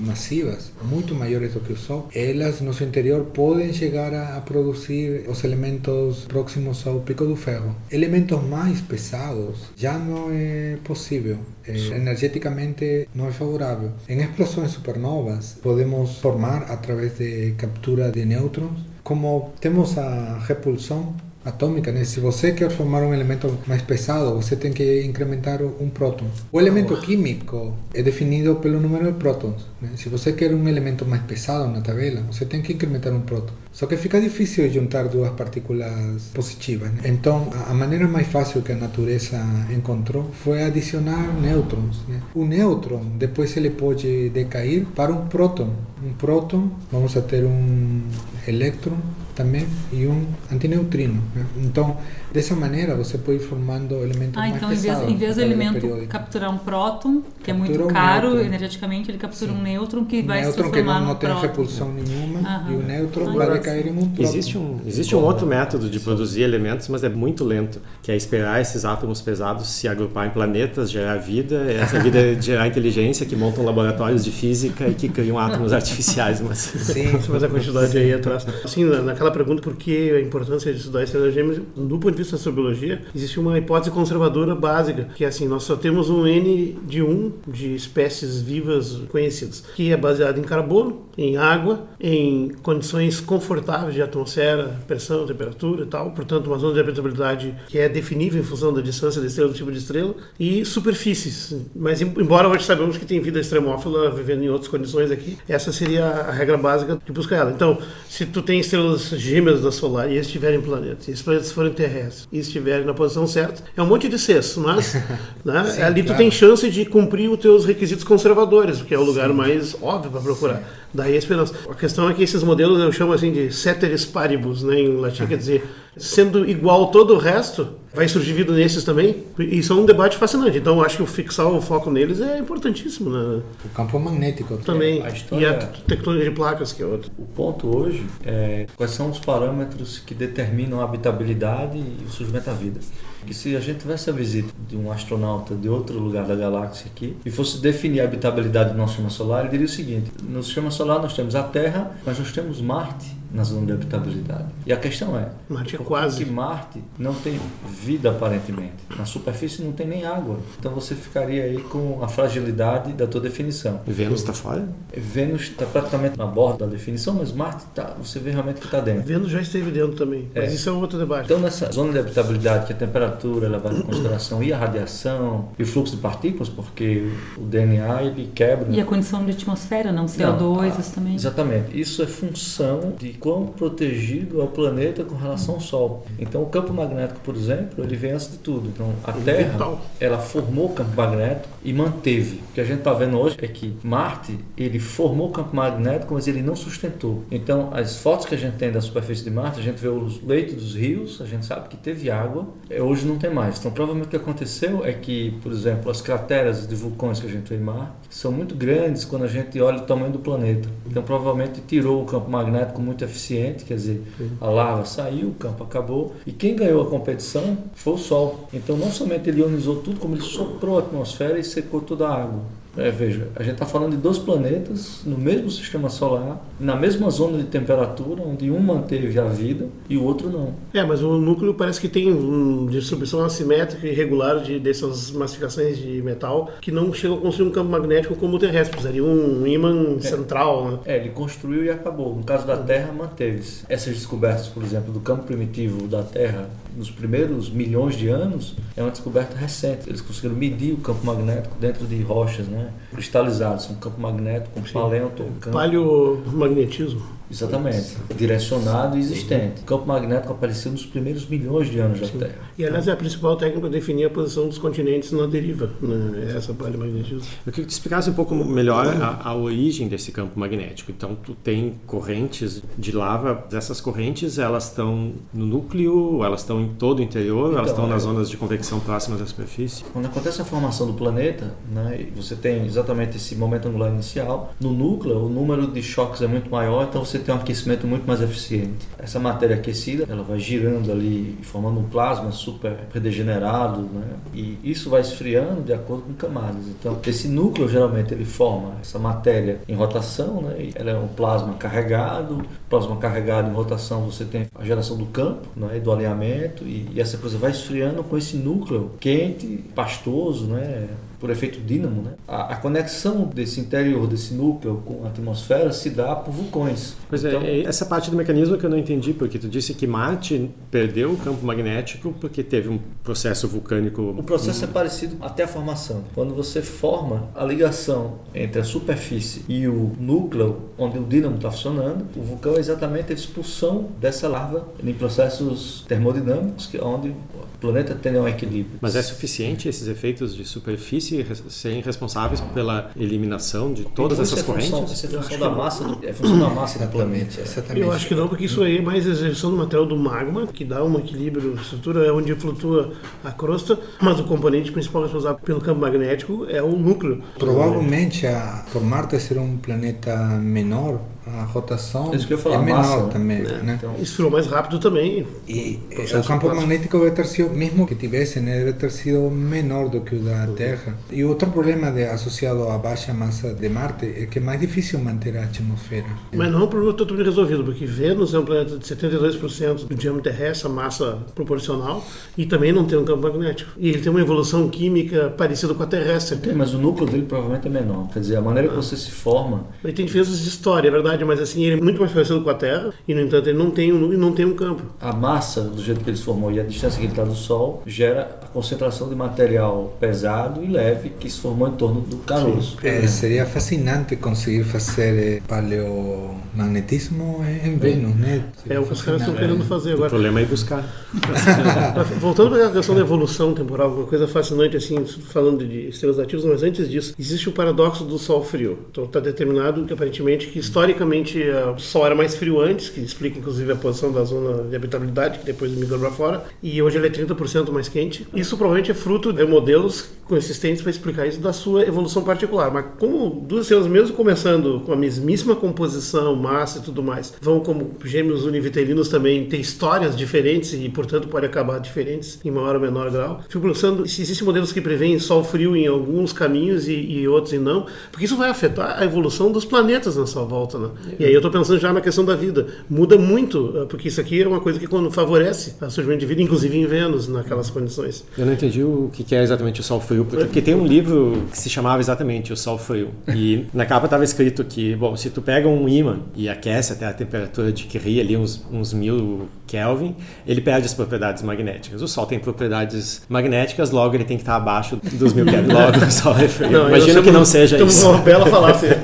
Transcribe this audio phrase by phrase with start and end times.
[0.01, 4.41] massivas, muito maiores do que o Sol, elas no seu interior podem chegar a, a
[4.41, 7.75] produzir os elementos próximos ao pico do ferro.
[7.91, 13.89] Elementos mais pesados já não é possível eh, energéticamente no es favorable.
[14.07, 21.26] En explosiones supernovas podemos formar a través de captura de nêutrons, como tenemos a repulsión
[21.47, 22.03] atômica, né?
[22.03, 26.25] Se você quer formar um elemento mais pesado, você tem que incrementar um próton.
[26.51, 29.65] O elemento químico é definido pelo número de prótons.
[29.81, 29.89] Né?
[29.95, 33.53] Se você quer um elemento mais pesado na tabela, você tem que incrementar um próton.
[33.71, 36.91] Só que fica difícil juntar duas partículas positivas.
[36.91, 37.01] Né?
[37.05, 39.39] Então, a maneira mais fácil que a natureza
[39.71, 42.01] encontrou foi adicionar nêutrons.
[42.07, 42.21] Né?
[42.35, 45.69] O nêutron, depois ele pode decair para um próton.
[46.03, 48.01] Um próton, vamos a ter um
[48.47, 48.97] elétron
[49.37, 51.21] também e um antineutrino.
[51.35, 51.45] Né?
[51.57, 51.97] Então,
[52.33, 55.03] dessa maneira, você pode ir formando elementos ah, mais então, pesados.
[55.03, 59.11] Então, em vez do elemento capturar um próton, que captura é muito caro um energeticamente,
[59.11, 59.57] ele captura Sim.
[59.59, 62.81] um nêutron que vai nêutron se transformar que não, não tem repulsão nenhuma e o
[62.81, 64.23] nêutron vai decair em um próton.
[64.23, 68.15] Existe um, existe um outro método de produzir elementos, mas é muito lento, que é
[68.15, 73.35] esperar esses átomos pesados se agrupar em planetas, gerar vida, essa vida gerar inteligência, que
[73.35, 76.41] montam laboratórios de física e que criam átomos artificiais.
[76.41, 76.57] Mas...
[76.57, 78.47] Sim, mas a quantidade aí atrás.
[78.63, 82.17] Assim, naquela aquela pergunta por que a importância de estudar estrelas gêmeas, do ponto de
[82.17, 86.25] vista da astrobiologia, existe uma hipótese conservadora básica, que é assim, nós só temos um
[86.25, 92.49] N de 1 de espécies vivas conhecidas, que é baseado em carbono, em água, em
[92.61, 97.89] condições confortáveis de atmosfera, pressão, temperatura e tal, portanto uma zona de habitabilidade que é
[97.89, 101.55] definível em função da distância da estrela, do tipo de estrela, e superfícies.
[101.75, 106.05] Mas embora hoje sabemos que tem vida extremófila vivendo em outras condições aqui, essa seria
[106.05, 107.51] a regra básica de buscar ela.
[107.51, 111.51] Então, se tu tem estrelas gêmeas da solar e eles estiverem planetas, e esses planetas
[111.51, 114.93] forem terrestres e estiverem na posição certa, é um monte de cesso, mas
[115.43, 116.15] né, Sim, ali claro.
[116.15, 119.35] tu tem chance de cumprir os teus requisitos conservadores, que é o lugar Sim.
[119.35, 120.57] mais óbvio para procurar.
[120.57, 120.63] Sim.
[120.93, 121.53] Daí a esperança.
[121.69, 125.27] A questão é que esses modelos eu chamo assim de ceteris paribus, né, em latim,
[125.27, 125.63] quer dizer
[125.97, 129.23] sendo igual todo o resto, vai surgir vida nesses também?
[129.39, 130.57] Isso é um debate fascinante.
[130.57, 133.09] Então, acho que fixar o foco neles é importantíssimo.
[133.09, 133.41] Né?
[133.65, 135.01] O campo magnético também.
[135.01, 135.43] A história...
[135.43, 137.11] E a tecnologia de placas, que é outro.
[137.17, 142.45] O ponto hoje é quais são os parâmetros que determinam a habitabilidade e o surgimento
[142.45, 142.79] da vida.
[143.25, 146.85] Que se a gente tivesse a visita de um astronauta de outro lugar da galáxia
[146.85, 150.41] aqui e fosse definir a habitabilidade do nosso sistema solar, ele diria o seguinte: no
[150.41, 154.45] sistema solar nós temos a Terra, mas nós temos Marte na zona de habitabilidade.
[154.65, 156.23] E a questão é, Marte é quase.
[156.23, 158.73] que Marte não tem vida aparentemente.
[158.97, 160.37] Na superfície não tem nem água.
[160.59, 163.79] Então você ficaria aí com a fragilidade da tua definição.
[163.87, 164.67] E Vênus está fora?
[164.95, 168.79] Vênus está praticamente na borda da definição, mas Marte tá, você vê realmente que está
[168.79, 169.03] dentro.
[169.03, 170.55] Vênus já esteve dentro também, mas É.
[170.55, 171.25] isso é um outro debate.
[171.25, 175.49] Então, nessa zona de habitabilidade, que a temperatura é levada em consideração e a radiação
[175.57, 178.67] e o fluxo de partículas, porque o DNA ele quebra.
[178.71, 181.15] E a condição de atmosfera, não CO2, Não, a- isso também.
[181.15, 181.79] Exatamente.
[181.79, 186.05] Isso é função de quão protegido é o planeta com relação ao Sol.
[186.19, 188.69] Então, o campo magnético, por exemplo, ele vem antes de tudo.
[188.69, 189.81] Então, a Terra, Vital.
[189.99, 192.41] ela formou o campo magnético e manteve.
[192.49, 196.13] O que a gente está vendo hoje é que Marte, ele formou o campo magnético,
[196.13, 197.23] mas ele não sustentou.
[197.31, 200.21] Então, as fotos que a gente tem da superfície de Marte, a gente vê os
[200.23, 203.59] leitos dos rios, a gente sabe que teve água, é, hoje não tem mais.
[203.59, 207.29] Então, provavelmente o que aconteceu é que, por exemplo, as crateras de vulcões que a
[207.29, 210.69] gente vê em Marte são muito grandes quando a gente olha o tamanho do planeta.
[210.85, 214.03] Então, provavelmente tirou o campo magnético muito eficiente, quer dizer,
[214.39, 218.47] a lava saiu, o campo acabou, e quem ganhou a competição foi o Sol.
[218.53, 222.23] Então, não somente ele ionizou tudo, como ele soprou a atmosfera e secou toda a
[222.23, 222.41] água.
[222.77, 227.09] É, veja, a gente está falando de dois planetas no mesmo sistema solar, na mesma
[227.09, 230.53] zona de temperatura, onde um manteve a vida e o outro não.
[230.73, 235.77] É, mas o núcleo parece que tem uma distribuição assimétrica e irregular de, dessas massificações
[235.77, 238.71] de metal que não chegam a construir um campo magnético como o terrestre.
[238.71, 240.79] Precisaria um ímã central, né?
[240.85, 242.15] É, ele construiu e acabou.
[242.15, 243.63] No caso da Terra, manteve-se.
[243.69, 248.81] Essas descobertas, por exemplo, do campo primitivo da Terra nos primeiros milhões de anos é
[248.83, 249.89] uma descoberta recente.
[249.89, 252.69] Eles conseguiram medir o campo magnético dentro de rochas, né?
[252.93, 255.57] Cristalizadas, um campo magnético, um palento, um campo.
[255.57, 257.16] Paleomagnetismo.
[257.29, 257.97] Exatamente.
[258.15, 259.61] Direcionado e existente.
[259.61, 262.35] O campo magnético apareceu nos primeiros milhões de anos da Terra.
[262.57, 266.33] E aliás é a principal técnica para definir a posição dos continentes na deriva, né?
[266.35, 267.21] essa paleomagnetismo.
[267.45, 270.91] Eu queria que tu explicasse um pouco melhor a, a origem desse campo magnético.
[270.91, 276.69] Então, tu tem correntes de lava, essas correntes elas estão no núcleo, elas estão em
[276.69, 278.05] todo o interior, elas Então, estão nas é.
[278.05, 279.83] zonas de convecção próximas da superfície.
[279.93, 284.71] Quando acontece a formação do planeta, né, você tem exatamente esse momento angular inicial, no
[284.73, 288.21] núcleo o número de choques é muito maior, então você tem um aquecimento muito mais
[288.21, 288.87] eficiente.
[288.97, 294.89] Essa matéria aquecida, ela vai girando ali, formando um plasma super degenerado, né, e isso
[294.89, 296.67] vai esfriando de acordo com camadas.
[296.67, 301.53] Então, esse núcleo geralmente ele forma essa matéria em rotação, né, ela é um plasma
[301.55, 306.63] carregado, plasma carregado em rotação você tem a geração do campo, né, e do alinhamento,
[306.63, 310.87] e, e essa coisa vai esfriando com esse núcleo quente, pastoso, né,
[311.19, 312.11] por efeito dínamo, né?
[312.27, 316.95] A, a conexão desse interior, desse núcleo com a atmosfera se dá por vulcões.
[317.09, 319.73] Pois Então, é, é essa parte do mecanismo que eu não entendi, porque tu disse
[319.73, 324.01] que Marte perdeu o campo magnético porque teve um processo vulcânico.
[324.17, 326.03] O processo é parecido até a formação.
[326.13, 331.51] Quando você forma a ligação entre a superfície e o núcleo, onde o dínamo está
[331.51, 337.13] funcionando, o vulcão é exatamente a expulsão dessa lava em processos termodinâmicos, que é onde
[337.57, 338.77] o planeta tem um equilíbrio.
[338.79, 344.39] Mas é suficiente esses efeitos de superfície serem responsáveis pela eliminação de todas Então, essas
[344.39, 345.03] é função- correntes?
[345.03, 347.41] Isso é função da massa, do, é função da massa do planeta.
[347.41, 347.79] Exatamente.
[347.85, 350.63] Eu acho que não, porque isso aí é mais exerção do material do magma, que
[350.63, 352.93] dá um equilíbrio, estrutura é onde flutua
[353.23, 357.23] a crosta, mas o componente principal responsável pelo campo magnético é o núcleo.
[357.39, 361.01] Provavelmente, a, por Marte ser um planeta menor,
[361.39, 363.09] a rotação Isso que eu falar, é menor massa, né?
[363.11, 363.75] também, É, né?
[363.79, 365.25] então- Esfriou mais rápido também.
[365.47, 366.67] E Processo o campo plástico.
[366.67, 370.19] magnético deve ter sido, mesmo que tivesse, né, deve ter sido menor do que o
[370.19, 370.97] da Terra.
[371.11, 374.99] E outro problema de, associado à baixa massa de Marte é que é mais difícil
[374.99, 376.05] manter a atmosfera.
[376.33, 379.95] Mas não é um problema totalmente resolvido, porque Vênus é um planeta de 72% do
[379.95, 382.03] diâmetro terrestre, a massa proporcional,
[382.37, 383.71] e também não tem um campo magnético.
[383.77, 386.37] E ele tem uma evolução química parecida com a terrestre.
[386.37, 388.07] Tem, mas o núcleo dele provavelmente é menor.
[388.11, 391.16] Quer dizer, a maneira que você se forma Ele tem diferenças de história, é verdade,
[391.25, 393.71] mas assim, ele é muito mais parecido com a Terra, e no entanto ele não
[393.71, 394.83] tem um, não tem um campo.
[394.99, 397.35] a massa, do jeito que ele se formou e a distância que ele está do
[397.35, 402.17] Sol, gera a concentração de material pesado e leve que se formou em torno do
[402.17, 402.77] caroço.
[402.83, 408.43] É, seria fascinante conseguir fazer eh, paleomagnetismo em Vênus, né?
[408.69, 410.09] É o que os caras estão querendo fazer O agora.
[410.09, 410.83] problema é ir buscar.
[412.19, 416.45] Voltando para a questão da evolução temporal, uma coisa fascinante, assim, falando de estrelas ativas,
[416.45, 418.79] mas antes disso, existe o paradoxo do Sol frio.
[418.91, 421.39] Então está determinado que aparentemente que historicamente teoricamente
[421.75, 425.39] o Sol era mais frio antes, que explica inclusive a posição da zona de habitabilidade,
[425.39, 428.27] que depois migrou para fora, e hoje ele é 30% mais quente.
[428.33, 432.71] Isso provavelmente é fruto de modelos consistentes para explicar isso da sua evolução particular.
[432.71, 437.59] Mas como duas estrelas, mesmo começando com a mesmíssima composição, massa e tudo mais, vão
[437.59, 442.81] como gêmeos univitelinos também ter histórias diferentes e, portanto, podem acabar diferentes em maior ou
[442.81, 443.41] menor grau.
[443.47, 447.53] Fico pensando se existem modelos que preveem sol frio em alguns caminhos e, e outros
[447.53, 450.77] em não, porque isso vai afetar a evolução dos planetas na sua volta.
[450.77, 450.89] Né?
[451.19, 452.67] E aí eu estou pensando já na questão da vida.
[452.89, 456.41] Muda muito, porque isso aqui é uma coisa que quando favorece o surgimento de vida,
[456.41, 458.25] inclusive em Vênus, naquelas condições.
[458.37, 461.57] Eu não entendi o que é exatamente o sol frio, porque tem um livro que
[461.57, 463.09] se chamava exatamente o sol frio.
[463.27, 467.05] E na capa estava escrito que, bom, se tu pega um ímã e aquece até
[467.05, 470.15] a temperatura de Curie, ali uns, uns mil Kelvin,
[470.47, 472.01] ele perde as propriedades magnéticas.
[472.01, 475.67] O Sol tem propriedades magnéticas, logo ele tem que estar abaixo dos mil Kelvin.
[475.77, 476.71] Logo o Sol é frio.
[476.71, 478.09] Não, Imagino que não seja isso.
[478.09, 478.97] Uma bela falácia.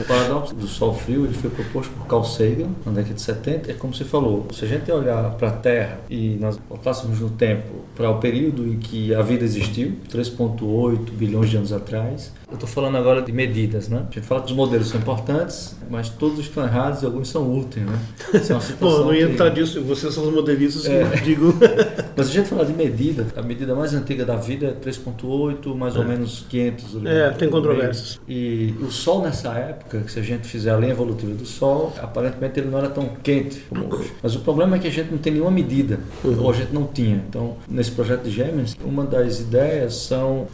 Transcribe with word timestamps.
o 0.00 0.04
paradoxo 0.04 0.54
do 0.54 0.66
Sol 0.66 0.92
frio 0.92 1.24
ele 1.24 1.34
foi 1.34 1.50
proposto 1.50 1.90
por 1.92 2.06
Carl 2.06 2.24
Sagan 2.24 2.68
na 2.84 2.92
década 2.92 3.14
de 3.14 3.22
70. 3.22 3.70
É 3.70 3.74
como 3.74 3.94
você 3.94 4.04
falou, 4.04 4.46
se 4.52 4.64
a 4.64 4.68
gente 4.68 4.90
olhar 4.90 5.30
para 5.32 5.48
a 5.48 5.52
Terra 5.52 6.00
e 6.10 6.36
nós 6.40 6.58
voltássemos 6.68 7.20
no 7.20 7.30
tempo 7.30 7.84
para 7.94 8.10
o 8.10 8.18
período 8.18 8.66
em 8.66 8.78
que 8.78 9.14
a 9.14 9.22
vida 9.22 9.44
existiu, 9.44 9.96
3,8 10.12 11.10
bilhões 11.12 11.50
de 11.50 11.56
anos 11.56 11.72
atrás, 11.72 12.32
eu 12.50 12.54
estou 12.54 12.68
falando 12.68 12.96
agora 12.96 13.22
de 13.22 13.30
medidas, 13.32 13.88
né? 13.88 14.06
A 14.10 14.14
gente 14.14 14.26
fala 14.26 14.40
que 14.40 14.48
os 14.48 14.56
modelos 14.56 14.88
são 14.88 15.00
importantes, 15.00 15.76
mas 15.88 16.08
todos 16.08 16.40
estão 16.40 16.64
errados 16.64 17.02
e 17.02 17.06
alguns 17.06 17.28
são 17.28 17.48
úteis, 17.56 17.86
né? 17.86 17.98
Isso 18.34 18.52
é 18.52 18.54
uma 18.56 18.60
situação 18.60 18.98
Bom, 18.98 19.04
não 19.06 19.14
ia 19.14 19.30
entrar 19.30 19.50
que... 19.50 19.60
disso, 19.60 19.82
vocês 19.82 20.12
são 20.12 20.24
os 20.26 20.34
modelistas 20.34 20.84
é. 20.86 21.04
digo. 21.22 21.54
mas 22.16 22.28
a 22.28 22.32
gente 22.32 22.48
falar 22.48 22.64
de 22.64 22.72
medida, 22.72 23.26
a 23.36 23.42
medida 23.42 23.74
mais 23.74 23.94
antiga 23.94 24.24
da 24.24 24.34
vida 24.34 24.66
é 24.66 24.72
3.8, 24.72 25.74
mais 25.74 25.96
ou 25.96 26.02
é. 26.02 26.06
menos 26.06 26.44
500. 26.48 27.06
É, 27.06 27.30
tem 27.30 27.48
controvérsias. 27.48 28.20
E 28.28 28.74
o 28.80 28.90
Sol 28.90 29.22
nessa 29.22 29.52
época, 29.54 30.00
que 30.00 30.10
se 30.10 30.18
a 30.18 30.22
gente 30.22 30.46
fizer 30.46 30.72
a 30.72 30.76
linha 30.76 30.92
evolutiva 30.92 31.32
do 31.32 31.46
Sol, 31.46 31.94
aparentemente 32.02 32.58
ele 32.58 32.68
não 32.68 32.78
era 32.78 32.88
tão 32.88 33.10
quente 33.22 33.60
como 33.68 33.94
hoje. 33.94 34.12
Mas 34.20 34.34
o 34.34 34.40
problema 34.40 34.76
é 34.76 34.78
que 34.80 34.88
a 34.88 34.90
gente 34.90 35.10
não 35.10 35.18
tem 35.18 35.32
nenhuma 35.32 35.52
medida, 35.52 36.00
uhum. 36.24 36.42
ou 36.42 36.50
a 36.50 36.54
gente 36.54 36.72
não 36.72 36.84
tinha. 36.84 37.22
Então, 37.28 37.56
nesse 37.68 37.92
projeto 37.92 38.24
de 38.24 38.30
gêmeos, 38.30 38.76
uma 38.84 39.04
das 39.04 39.38
ideias 39.40 39.94
são, 39.94 40.48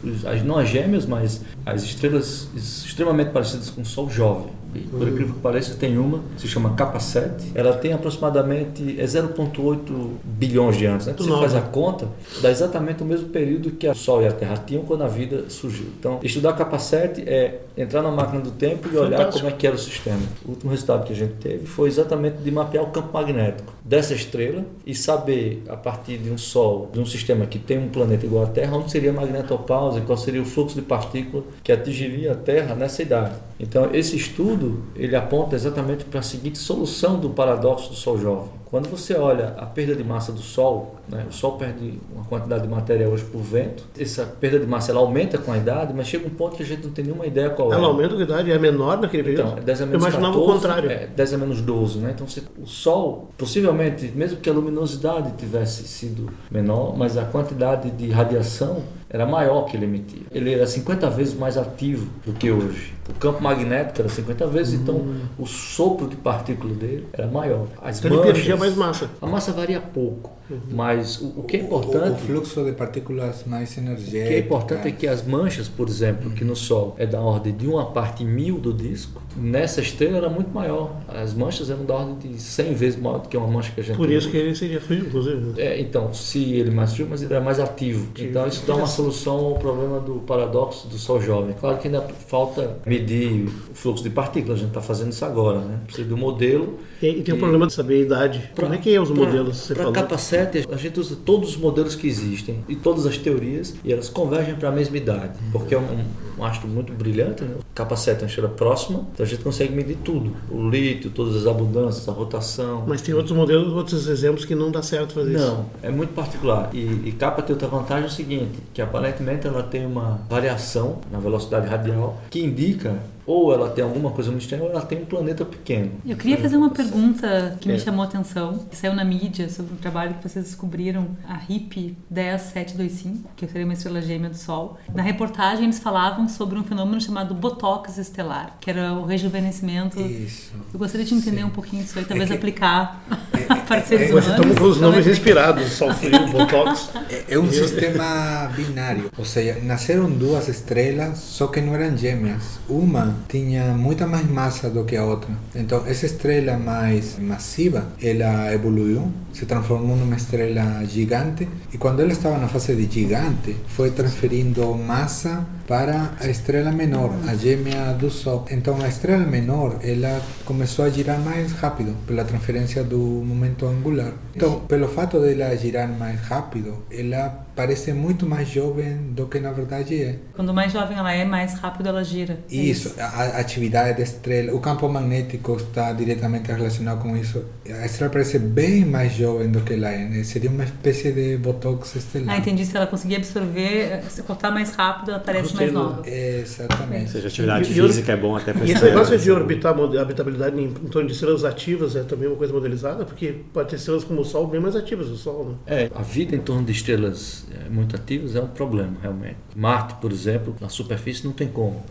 não 0.45 0.59
as 0.59 0.69
gêmeas, 0.69 1.05
mas 1.05 1.41
as 1.65 1.86
estrelas 1.89 2.47
extremamente 2.55 3.31
parecidas 3.31 3.69
com 3.69 3.81
o 3.81 3.85
Sol 3.85 4.09
jovem. 4.09 4.51
E, 4.75 4.79
por 4.79 5.07
incrível 5.07 5.33
que 5.33 5.41
pareça, 5.41 5.75
tem 5.75 5.97
uma, 5.97 6.21
se 6.37 6.47
chama 6.47 6.73
Capa 6.75 6.99
7. 6.99 7.51
Ela 7.55 7.73
tem 7.73 7.93
aproximadamente 7.93 8.99
é 8.99 9.05
0,8 9.05 10.11
bilhões 10.23 10.77
de 10.77 10.85
anos. 10.85 11.05
Né? 11.05 11.13
Então, 11.13 11.25
você 11.25 11.39
faz 11.39 11.55
a 11.55 11.61
conta, 11.61 12.07
dá 12.41 12.49
exatamente 12.49 13.03
o 13.03 13.05
mesmo 13.05 13.29
período 13.29 13.71
que 13.71 13.87
o 13.87 13.95
Sol 13.95 14.21
e 14.21 14.27
a 14.27 14.31
Terra 14.31 14.57
tinham 14.65 14.83
quando 14.83 15.03
a 15.03 15.07
vida 15.07 15.49
surgiu. 15.49 15.87
Então, 15.99 16.19
estudar 16.23 16.51
a 16.51 16.53
Capa 16.53 16.79
7 16.79 17.21
é 17.21 17.61
entrar 17.77 18.01
na 18.01 18.11
máquina 18.11 18.41
do 18.41 18.51
tempo 18.51 18.89
e 18.91 18.97
olhar 18.97 19.17
Fantástico. 19.17 19.39
como 19.39 19.49
é 19.49 19.57
que 19.57 19.67
era 19.67 19.75
o 19.75 19.79
sistema. 19.79 20.21
O 20.45 20.51
último 20.51 20.71
resultado 20.71 21.05
que 21.05 21.13
a 21.13 21.15
gente 21.15 21.33
teve 21.35 21.65
foi 21.65 21.87
exatamente 21.87 22.37
de 22.37 22.51
mapear 22.51 22.83
o 22.83 22.87
campo 22.87 23.13
magnético 23.13 23.73
dessa 23.83 24.13
estrela 24.13 24.65
e 24.85 24.93
saber, 24.93 25.63
a 25.69 25.77
partir 25.77 26.17
de 26.17 26.29
um 26.29 26.37
Sol, 26.37 26.89
de 26.93 26.99
um 26.99 27.05
sistema 27.05 27.45
que 27.45 27.59
tem 27.59 27.77
um 27.77 27.89
planeta 27.89 28.25
igual 28.25 28.43
à 28.43 28.47
Terra, 28.47 28.77
onde 28.77 28.91
seria 28.91 29.09
a 29.11 29.13
magnetopausa, 29.13 30.01
qual 30.01 30.17
seria 30.17 30.41
o 30.41 30.45
fluxo 30.45 30.75
de 30.75 30.81
partícula 30.81 31.43
que 31.63 31.71
atingiria 31.71 32.31
a 32.33 32.35
Terra 32.35 32.75
nessa 32.75 33.01
idade. 33.01 33.35
Então, 33.59 33.89
esse 33.93 34.15
estudo 34.15 34.83
ele 34.95 35.15
aponta 35.15 35.55
exatamente 35.55 36.05
para 36.05 36.19
a 36.19 36.23
seguinte 36.23 36.57
solução 36.57 37.19
do 37.19 37.29
paradoxo 37.31 37.89
do 37.89 37.95
Sol 37.95 38.17
jovem. 38.17 38.49
Quando 38.69 38.89
você 38.89 39.15
olha 39.15 39.55
a 39.57 39.65
perda 39.65 39.95
de 39.95 40.03
massa 40.03 40.31
do 40.31 40.41
Sol, 40.41 40.97
né, 41.07 41.25
o 41.29 41.31
Sol 41.31 41.53
perde 41.53 41.99
uma 42.13 42.25
quantidade 42.25 42.63
de 42.63 42.67
matéria 42.67 43.07
hoje 43.07 43.23
por 43.23 43.41
vento, 43.41 43.85
essa 43.97 44.25
perda 44.25 44.59
de 44.59 44.67
massa 44.67 44.91
ela 44.91 44.99
aumenta 44.99 45.37
com 45.37 45.53
a 45.53 45.57
idade, 45.57 45.93
mas 45.95 46.07
chega 46.07 46.27
um 46.27 46.31
ponto 46.31 46.57
que 46.57 46.63
a 46.63 46.65
gente 46.65 46.83
não 46.83 46.91
tem 46.91 47.05
nenhuma 47.05 47.25
ideia 47.25 47.49
qual 47.49 47.71
ela 47.71 47.75
é. 47.75 47.83
Ela 47.83 47.93
aumenta 47.93 48.13
com 48.13 48.19
a 48.19 48.23
idade, 48.23 48.51
é 48.51 48.59
menor 48.59 48.99
naquele 48.99 49.23
período? 49.23 49.47
Então, 49.47 49.57
é 49.57 49.61
10 49.61 49.81
a 49.81 49.85
menos 49.85 50.03
Eu 50.03 50.09
imaginava 50.09 50.33
14, 50.33 50.49
o 50.49 50.53
contrário. 50.53 50.91
É 50.91 51.07
10 51.07 51.33
a 51.33 51.37
menos 51.37 51.61
12, 51.61 51.99
né? 51.99 52.13
Então, 52.13 52.27
o 52.61 52.67
Sol, 52.67 53.29
possivelmente, 53.37 54.11
mesmo 54.13 54.37
que 54.37 54.49
a 54.49 54.53
luminosidade 54.53 55.31
tivesse 55.37 55.87
sido 55.87 56.29
menor, 56.51 56.95
mas 56.97 57.17
a 57.17 57.23
quantidade 57.23 57.89
de 57.91 58.09
radiação 58.11 58.83
era 59.17 59.25
maior 59.25 59.63
que 59.63 59.75
ele 59.75 59.85
emitia. 59.85 60.21
Ele 60.31 60.53
era 60.53 60.67
50 60.67 61.09
vezes 61.09 61.33
mais 61.33 61.57
ativo 61.57 62.07
do 62.23 62.33
que 62.33 62.51
hoje. 62.51 62.93
O 63.09 63.13
campo 63.15 63.41
magnético 63.41 64.01
era 64.01 64.09
50 64.09 64.47
vezes, 64.47 64.79
então 64.79 64.95
hum. 64.95 65.21
então 65.33 65.43
o 65.43 65.47
sopro 65.47 66.07
de 66.07 66.15
partícula 66.15 66.73
dele 66.75 67.07
era 67.11 67.27
maior. 67.27 67.65
As 67.81 67.97
então 67.97 68.11
manchas, 68.11 68.25
ele 68.25 68.33
perdia 68.33 68.55
mais 68.55 68.75
massa. 68.75 69.09
A 69.19 69.25
massa 69.25 69.51
varia 69.51 69.81
pouco. 69.81 70.36
Mas 70.71 71.19
o, 71.19 71.39
o, 71.39 71.43
que 71.43 71.57
é 71.57 71.59
importante. 71.61 72.09
O, 72.09 72.13
o, 72.13 72.17
fluxo 72.17 72.63
de 72.63 72.71
partículas 72.71 73.43
mais 73.45 73.77
energético. 73.77 74.25
O 74.25 74.27
que 74.27 74.33
é 74.33 74.39
importante 74.39 74.87
é 74.87 74.91
que 74.91 75.07
as 75.07 75.25
manchas, 75.25 75.67
por 75.67 75.87
exemplo, 75.87 76.31
que 76.31 76.43
no 76.43 76.55
Sol 76.55 76.95
é 76.97 77.05
da 77.05 77.19
ordem 77.19 77.55
de 77.55 77.67
uma 77.67 77.87
parte 77.91 78.23
mil 78.23 78.59
do 78.59 78.73
disco, 78.73 79.21
nessa 79.35 79.81
estrela 79.81 80.17
era 80.17 80.29
muito 80.29 80.49
maior. 80.51 80.97
As 81.07 81.33
manchas 81.33 81.69
eram 81.69 81.85
da 81.85 81.95
ordem 81.95 82.31
de 82.31 82.39
100 82.39 82.73
vezes 82.73 82.99
maior 82.99 83.19
do 83.19 83.29
que 83.29 83.37
uma 83.37 83.47
mancha 83.47 83.71
que 83.71 83.81
a 83.81 83.83
gente 83.83 83.97
Por 83.97 84.09
isso 84.09 84.29
que 84.29 84.37
ele 84.37 84.55
seria 84.55 84.79
frio, 84.79 85.05
inclusive. 85.05 85.61
É, 85.61 85.79
então, 85.79 86.13
se 86.13 86.53
ele 86.53 86.69
é 86.69 86.73
mais 86.73 86.93
frio, 86.93 87.07
mas 87.09 87.21
ele 87.21 87.33
é 87.33 87.39
mais 87.39 87.59
ativo. 87.59 88.07
Então, 88.17 88.47
isso 88.47 88.65
dá 88.65 88.75
uma 88.75 88.87
solução 88.87 89.37
ao 89.37 89.55
problema 89.55 89.99
do 89.99 90.15
paradoxo 90.15 90.87
do 90.87 90.97
Sol 90.97 91.21
jovem. 91.21 91.55
Claro 91.59 91.77
que 91.77 91.87
ainda 91.87 92.01
falta 92.01 92.77
medir 92.85 93.47
o 93.71 93.75
fluxo 93.75 94.03
de 94.03 94.09
partículas, 94.09 94.59
a 94.59 94.61
gente 94.61 94.69
está 94.69 94.81
fazendo 94.81 95.11
isso 95.11 95.25
agora, 95.25 95.59
né? 95.59 95.79
Precisa 95.85 96.07
do 96.07 96.17
modelo. 96.17 96.79
E, 97.01 97.07
e 97.07 97.21
tem 97.21 97.35
o 97.35 97.37
problema 97.37 97.67
de 97.67 97.73
saber 97.73 97.95
a 97.95 97.99
idade. 97.99 98.51
Pra, 98.55 98.63
Como 98.65 98.75
é 98.75 98.77
que 98.77 98.93
é 98.93 98.99
os 98.99 99.09
modelos? 99.09 99.67
Para 99.67 99.91
capa 99.91 100.17
7, 100.45 100.67
a 100.71 100.77
gente 100.77 100.99
usa 100.99 101.17
todos 101.25 101.49
os 101.49 101.57
modelos 101.57 101.95
que 101.95 102.07
existem 102.07 102.63
e 102.67 102.75
todas 102.75 103.05
as 103.05 103.17
teorias 103.17 103.75
e 103.83 103.91
elas 103.91 104.09
convergem 104.09 104.55
para 104.55 104.69
a 104.69 104.71
mesma 104.71 104.97
idade. 104.97 105.39
Porque 105.51 105.73
é 105.73 105.79
um, 105.79 106.05
um 106.37 106.43
astro 106.43 106.67
muito 106.67 106.93
brilhante, 106.93 107.43
né? 107.43 107.55
capa 107.73 107.95
7 107.95 108.19
é 108.19 108.21
uma 108.23 108.27
estrela 108.27 108.49
próxima, 108.49 109.05
então 109.13 109.25
a 109.25 109.29
gente 109.29 109.43
consegue 109.43 109.73
medir 109.73 109.97
tudo. 110.03 110.35
O 110.49 110.69
lítio, 110.69 111.09
todas 111.09 111.35
as 111.35 111.47
abundâncias, 111.47 112.07
a 112.07 112.11
rotação. 112.11 112.83
Mas 112.87 113.01
tem 113.01 113.13
outros 113.13 113.35
modelos, 113.35 113.73
outros 113.73 114.07
exemplos 114.07 114.45
que 114.45 114.55
não 114.55 114.71
dá 114.71 114.81
certo 114.81 115.13
fazer 115.13 115.31
não, 115.31 115.39
isso. 115.39 115.51
Não, 115.51 115.65
é 115.81 115.91
muito 115.91 116.13
particular. 116.13 116.69
E, 116.73 116.79
e 117.05 117.15
capa 117.17 117.41
tem 117.41 117.53
outra 117.53 117.67
vantagem 117.67 118.05
é 118.05 118.07
o 118.07 118.11
seguinte, 118.11 118.59
que 118.73 118.81
aparentemente 118.81 119.47
ela 119.47 119.63
tem 119.63 119.85
uma 119.85 120.19
variação 120.29 120.99
na 121.11 121.19
velocidade 121.19 121.67
radial 121.67 122.21
que 122.29 122.39
indica 122.39 122.99
ou 123.27 123.53
ela 123.53 123.69
tem 123.69 123.83
alguma 123.83 124.09
coisa 124.11 124.31
muito 124.31 124.43
estranha, 124.43 124.63
ou 124.63 124.69
ela 124.69 124.81
tem 124.81 125.01
um 125.01 125.05
planeta 125.05 125.43
pequeno. 125.43 125.91
Eu 126.05 126.15
queria 126.15 126.37
fazer 126.37 126.55
uma 126.55 126.69
pergunta 126.69 127.57
que 127.59 127.67
me 127.67 127.75
é. 127.75 127.77
chamou 127.77 128.01
a 128.01 128.07
atenção, 128.07 128.65
que 128.69 128.75
saiu 128.75 128.95
na 128.95 129.03
mídia 129.03 129.49
sobre 129.49 129.73
um 129.73 129.77
trabalho 129.77 130.13
que 130.13 130.27
vocês 130.27 130.45
descobriram, 130.45 131.09
a 131.27 131.33
RIP 131.35 131.97
10725, 132.09 133.29
que 133.35 133.45
seria 133.45 133.65
uma 133.65 133.73
estrela 133.73 134.01
gêmea 134.01 134.29
do 134.29 134.37
Sol. 134.37 134.77
Na 134.95 135.03
reportagem 135.03 135.65
eles 135.65 135.77
falavam 135.77 136.29
sobre 136.29 136.57
um 136.57 136.63
fenômeno 136.63 137.01
chamado 137.01 137.35
Botox 137.35 137.97
estelar, 137.97 138.55
que 138.61 138.69
era 138.69 138.93
o 138.93 139.05
rejuvenescimento. 139.05 139.99
Isso. 139.99 140.53
Eu 140.73 140.79
gostaria 140.79 141.05
de 141.05 141.13
entender 141.13 141.41
Sim. 141.41 141.43
um 141.43 141.49
pouquinho 141.49 141.83
disso 141.83 141.99
aí, 141.99 142.05
talvez 142.05 142.31
é 142.31 142.33
que, 142.33 142.37
aplicar 142.37 143.03
é, 143.33 143.55
para 143.67 143.81
seres 143.81 144.09
humanos. 144.09 144.29
Estamos 144.29 144.57
com 144.57 144.65
os 144.65 144.79
nomes 144.79 145.05
inspirados, 145.05 145.73
Sol 145.73 145.93
Frio, 145.93 146.27
Botox. 146.27 146.89
É, 147.29 147.37
um 147.37 147.51
sistema 147.51 148.49
binário, 148.55 149.11
ou 149.17 149.25
seja, 149.25 149.59
nasceram 149.61 150.09
duas 150.09 150.47
estrelas, 150.47 151.17
só 151.17 151.47
que 151.47 151.59
não 151.59 151.75
eram 151.75 151.97
gêmeas. 151.97 152.59
Uma 152.69 153.17
tinha 153.27 153.73
muita 153.73 154.07
mais 154.07 154.29
massa 154.29 154.69
do 154.69 154.85
que 154.85 154.95
a 154.95 155.03
outra. 155.03 155.29
Então, 155.53 155.83
essa 155.85 156.05
estrela 156.05 156.57
mais 156.57 157.19
massiva, 157.19 157.87
ela 158.01 158.53
evoluiu, 158.53 159.11
se 159.33 159.45
transformou 159.45 159.97
numa 159.97 160.15
estrela 160.15 160.85
gigante 160.85 161.47
e 161.73 161.77
quando 161.77 161.99
ela 161.99 162.13
estava 162.13 162.37
na 162.37 162.47
fase 162.47 162.75
de 162.75 163.01
gigante, 163.01 163.55
foi 163.67 163.91
transferindo 163.91 164.73
massa 164.75 165.45
para 165.67 166.13
a 166.19 166.27
estrela 166.27 166.71
menor, 166.71 167.11
a 167.27 167.35
gêmea 167.35 167.93
do 167.93 168.09
Sol. 168.09 168.45
Então, 168.49 168.81
a 168.81 168.87
estrela 168.87 169.25
menor, 169.25 169.79
ela 169.83 170.21
começou 170.45 170.85
a 170.85 170.89
girar 170.89 171.19
mais 171.19 171.51
rápido 171.51 171.93
pela 172.07 172.23
transferência 172.23 172.83
do 172.83 172.97
momento 172.97 173.65
angular. 173.65 174.13
Então, 174.33 174.61
pelo 174.61 174.87
fato 174.87 175.19
de 175.19 175.33
ela 175.33 175.55
girar 175.57 175.89
mais 175.89 176.21
rápido, 176.21 176.85
ela 176.89 177.46
parece 177.57 177.91
muito 177.91 178.25
mais 178.25 178.47
jovem 178.47 178.95
do 179.11 179.25
que 179.27 179.39
na 179.39 179.51
verdade 179.51 180.01
é. 180.01 180.19
Quando 180.35 180.53
mais 180.53 180.71
jovem 180.71 180.95
ela 180.97 181.11
é, 181.11 181.25
mais 181.25 181.55
rápido 181.55 181.89
ela 181.89 182.03
gira. 182.03 182.39
É 182.51 182.55
isso, 182.55 182.89
isso. 182.89 182.95
a 183.01 183.39
atividade 183.39 183.97
da 183.97 184.03
estrela, 184.03 184.53
o 184.53 184.59
campo 184.59 184.87
magnético 184.87 185.55
está 185.57 185.91
diretamente 185.91 186.51
relacionado 186.51 187.01
com 187.01 187.17
isso. 187.17 187.43
A 187.81 187.85
estrela 187.85 188.11
parece 188.11 188.37
bem 188.39 188.85
mais 188.85 189.13
jovem 189.13 189.49
do 189.51 189.61
que 189.61 189.73
ela 189.73 189.89
é, 189.89 190.05
né? 190.07 190.23
seria 190.23 190.49
uma 190.49 190.63
espécie 190.63 191.11
de 191.11 191.37
botox 191.37 191.95
estelar. 191.95 192.35
Ah, 192.35 192.37
entendi. 192.37 192.63
Se 192.65 192.77
ela 192.77 192.85
conseguir 192.87 193.15
absorver, 193.15 194.03
se 194.09 194.21
cortar 194.23 194.51
mais 194.51 194.75
rápido, 194.75 195.09
ela 195.11 195.19
parece 195.19 195.55
mais 195.55 195.73
nova. 195.73 196.07
Exatamente. 196.07 197.05
Ou 197.05 197.07
seja, 197.13 197.27
atividade 197.27 197.69
E- 197.69 197.71
e 197.79 197.81
física 197.81 198.11
é 198.11 198.17
bom 198.17 198.35
até 198.35 198.53
para 198.53 198.65
E 198.65 198.71
esse 198.71 198.83
negócio 198.83 199.17
de 199.17 199.31
orbitar 199.31 199.75
mod- 199.75 199.97
habitabilidade 199.97 200.59
em, 200.61 200.69
torno 200.71 201.07
de 201.07 201.13
estrelas 201.15 201.43
ativas 201.43 201.95
é 201.95 202.03
também 202.03 202.27
uma 202.27 202.37
coisa 202.37 202.53
modelizada, 202.53 203.03
porque 203.03 203.33
pode 203.51 203.69
ter 203.69 203.77
estrelas 203.77 204.03
como 204.03 204.21
o 204.21 204.25
Sol 204.25 204.45
bem 204.47 204.59
mais 204.61 204.75
ativas 204.75 205.07
do 205.09 205.17
Sol, 205.17 205.49
né? 205.49 205.55
É, 205.65 205.91
a 205.95 206.01
vida 206.03 206.35
em 206.35 206.39
torno 206.39 206.63
de 206.63 206.71
estrelas 206.71 207.46
muito 207.69 207.95
ativas 207.95 208.35
é 208.35 208.41
um 208.41 208.47
problema, 208.47 208.93
realmente. 209.01 209.37
Marte, 209.55 209.95
por 209.95 210.11
exemplo, 210.11 210.55
na 210.59 210.69
superfície 210.69 211.25
não 211.25 211.33
tem 211.33 211.47
como. 211.47 211.81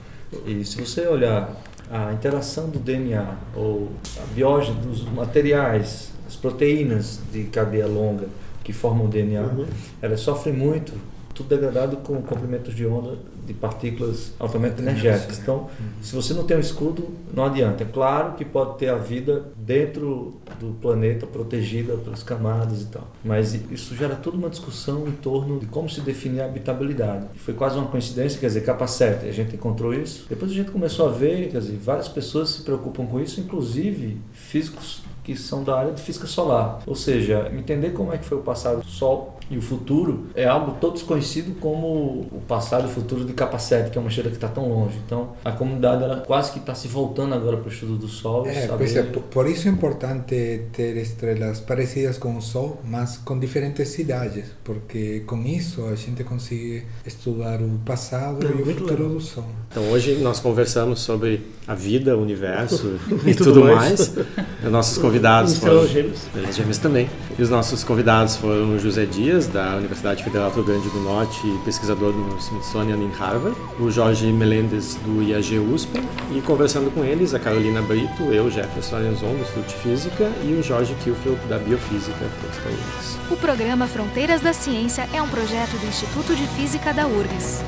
E 0.47 0.65
se 0.65 0.81
você 0.81 1.07
olhar 1.07 1.55
a 1.91 2.13
interação 2.13 2.69
do 2.69 2.79
DNA 2.79 3.37
ou 3.55 3.91
a 4.21 4.27
biologia 4.35 4.75
dos 4.75 5.03
materiais, 5.11 6.13
as 6.27 6.35
proteínas 6.37 7.21
de 7.33 7.45
cadeia 7.45 7.87
longa 7.87 8.27
que 8.65 8.73
formam 8.73 9.07
o 9.07 9.09
DNA, 9.09 9.43
Uhum. 9.43 9.67
elas 10.03 10.21
sofrem 10.21 10.55
muito, 10.55 10.93
tudo 11.33 11.49
degradado 11.49 11.99
com 11.99 12.21
comprimentos 12.23 12.75
de 12.75 12.85
onda 12.87 13.17
de 13.47 13.55
partículas 13.55 14.33
altamente 14.39 14.81
energéticas. 14.81 15.39
Então, 15.39 15.69
se 16.03 16.15
você 16.15 16.35
não 16.35 16.45
tem 16.45 16.57
um 16.57 16.61
escudo, 16.61 17.09
não 17.33 17.45
adianta. 17.45 17.85
É 17.85 17.87
claro 17.87 18.33
que 18.33 18.45
pode 18.45 18.79
ter 18.79 18.89
a 18.89 18.97
vida 18.97 19.45
dentro 19.57 20.35
do 20.59 20.75
planeta, 20.81 21.27
protegida 21.27 21.97
pelas 21.97 22.23
camadas 22.23 22.83
e 22.83 22.87
tal. 22.87 23.07
Mas 23.25 23.55
isso 23.71 23.95
gera 23.95 24.17
toda 24.17 24.37
uma 24.37 24.51
discussão 24.51 25.07
em 25.07 25.13
torno 25.13 25.59
de 25.59 25.67
como 25.67 25.89
se 25.89 26.01
definir 26.01 26.41
a 26.41 26.47
habitabilidade. 26.47 27.27
Foi 27.37 27.55
quase 27.55 27.79
uma 27.79 27.87
coincidência, 27.87 28.41
quer 28.41 28.47
dizer, 28.47 28.63
capa 28.63 28.87
7, 28.87 29.27
a 29.27 29.33
gente 29.33 29.55
encontrou 29.55 29.95
isso. 29.95 30.27
Depois 30.29 30.51
a 30.51 30.55
gente 30.55 30.71
começou 30.71 31.09
a 31.09 31.13
ver, 31.13 31.51
quer 31.51 31.61
dizer, 31.61 31.77
várias 31.77 32.09
pessoas 32.09 32.51
se 32.51 32.63
preocupam 32.63 33.07
com 33.07 33.21
isso, 33.21 33.41
inclusive 33.41 34.21
físicos 34.33 35.03
que 35.27 35.37
são 35.37 35.65
da 35.65 35.77
área 35.77 35.93
de 35.93 36.01
física 36.01 36.27
solar. 36.27 36.83
Ou 36.87 36.95
seja, 36.95 37.51
entender 37.53 37.91
como 37.91 38.13
é 38.13 38.19
que 38.19 38.25
foi 38.25 38.39
o 38.39 38.43
passado 38.43 38.81
do 38.81 38.87
Sol 38.87 39.36
e 39.51 39.57
o 39.57 39.63
futuro 39.63 40.27
é 40.35 40.45
algo 40.47 40.73
tão 40.81 40.93
desconhecido 40.93 41.55
como 41.61 42.27
o 42.33 42.43
passado 42.49 42.83
e 42.83 42.87
o 42.87 42.89
futuro 42.93 43.25
de 43.25 43.33
Capacete, 43.33 43.91
que 43.91 43.99
é 43.99 44.01
uma 44.01 44.09
estrela 44.09 44.31
que 44.31 44.37
está 44.37 44.49
tão 44.49 44.69
longe. 44.69 44.99
Então, 45.07 45.31
a 45.45 45.53
comunidade 45.53 46.03
ela 46.03 46.17
quase 46.27 46.53
que 46.53 46.59
está 46.59 46.75
se 46.75 46.89
voltando 46.89 47.35
agora 47.35 47.57
para 47.57 47.69
o 47.69 47.73
estudo 47.73 47.97
do 47.97 48.09
Sol. 48.09 48.47
É, 48.47 48.63
saber- 48.67 48.77
pois 48.79 48.97
é, 48.97 49.03
por- 49.03 49.47
isso 49.47 49.69
é 49.69 49.71
importante 49.71 50.63
ter 50.73 50.97
estrelas 50.97 51.61
parecidas 51.61 52.19
com 52.19 52.37
o 52.37 52.43
Sol, 52.43 52.81
mas 52.85 53.19
com 53.19 53.39
diferentes 53.39 53.89
cidades, 53.89 54.47
porque 54.65 55.21
com 55.27 55.41
isso 55.45 55.85
a 55.87 55.95
gente 55.95 56.25
consegue 56.25 56.85
estudar 57.07 57.61
o 57.61 57.79
passado 57.85 58.45
É, 58.47 58.51
e 58.51 58.63
o 58.63 58.67
futuro 58.67 58.93
legal. 59.05 59.09
do 59.11 59.21
Sol. 59.21 59.45
Então 59.71 59.83
hoje 59.91 60.17
nós 60.17 60.41
conversamos 60.41 61.01
sobre 61.01 61.41
a 61.69 61.75
vida, 61.75 62.17
o 62.17 62.23
universo 62.23 62.97
e, 63.27 63.31
E 63.31 63.35
tudo, 63.35 63.53
tudo 63.55 63.65
mais. 63.67 64.15
mais. 64.15 64.27
Os 64.65 64.71
nossos 64.73 64.99
convidados 64.99 65.57
foram 65.59 65.87
gêmeas. 65.87 66.17
Estrelas 66.25 66.57
Gêmeas 66.57 66.79
também. 66.79 67.09
E 67.39 67.43
os 67.43 67.51
nossos 67.51 67.85
convidados 67.85 68.37
foram 68.37 68.79
José 68.79 69.05
Dias, 69.05 69.36
da 69.45 69.77
Universidade 69.77 70.25
Federal 70.25 70.51
do 70.51 70.55
Rio 70.55 70.65
Grande 70.65 70.89
do 70.89 71.01
Norte 71.01 71.47
e 71.47 71.59
pesquisador 71.65 72.15
no 72.15 72.39
Smithsonian 72.39 72.97
em 72.97 73.11
Harvard, 73.11 73.55
o 73.79 73.91
Jorge 73.91 74.33
Melendez 74.33 74.95
do 75.05 75.23
IAG 75.23 75.59
USP 75.59 76.01
e 76.35 76.41
conversando 76.41 76.91
com 76.91 77.05
eles 77.05 77.35
a 77.35 77.39
Carolina 77.39 77.83
Brito, 77.83 78.23
eu, 78.33 78.51
Jefferson 78.51 78.97
Arenzon, 78.97 79.35
do 79.35 79.43
Instituto 79.43 79.67
de 79.67 79.75
Física 79.75 80.33
e 80.43 80.55
o 80.55 80.63
Jorge 80.63 80.95
Kilfield 81.05 81.39
da 81.49 81.59
Biofísica, 81.59 82.25
eles. 82.65 83.19
O 83.31 83.37
programa 83.37 83.87
Fronteiras 83.87 84.41
da 84.41 84.55
Ciência 84.55 85.07
é 85.13 85.21
um 85.21 85.29
projeto 85.29 85.77
do 85.79 85.87
Instituto 85.87 86.35
de 86.35 86.47
Física 86.47 86.95
da 86.95 87.07
URGS. 87.07 87.63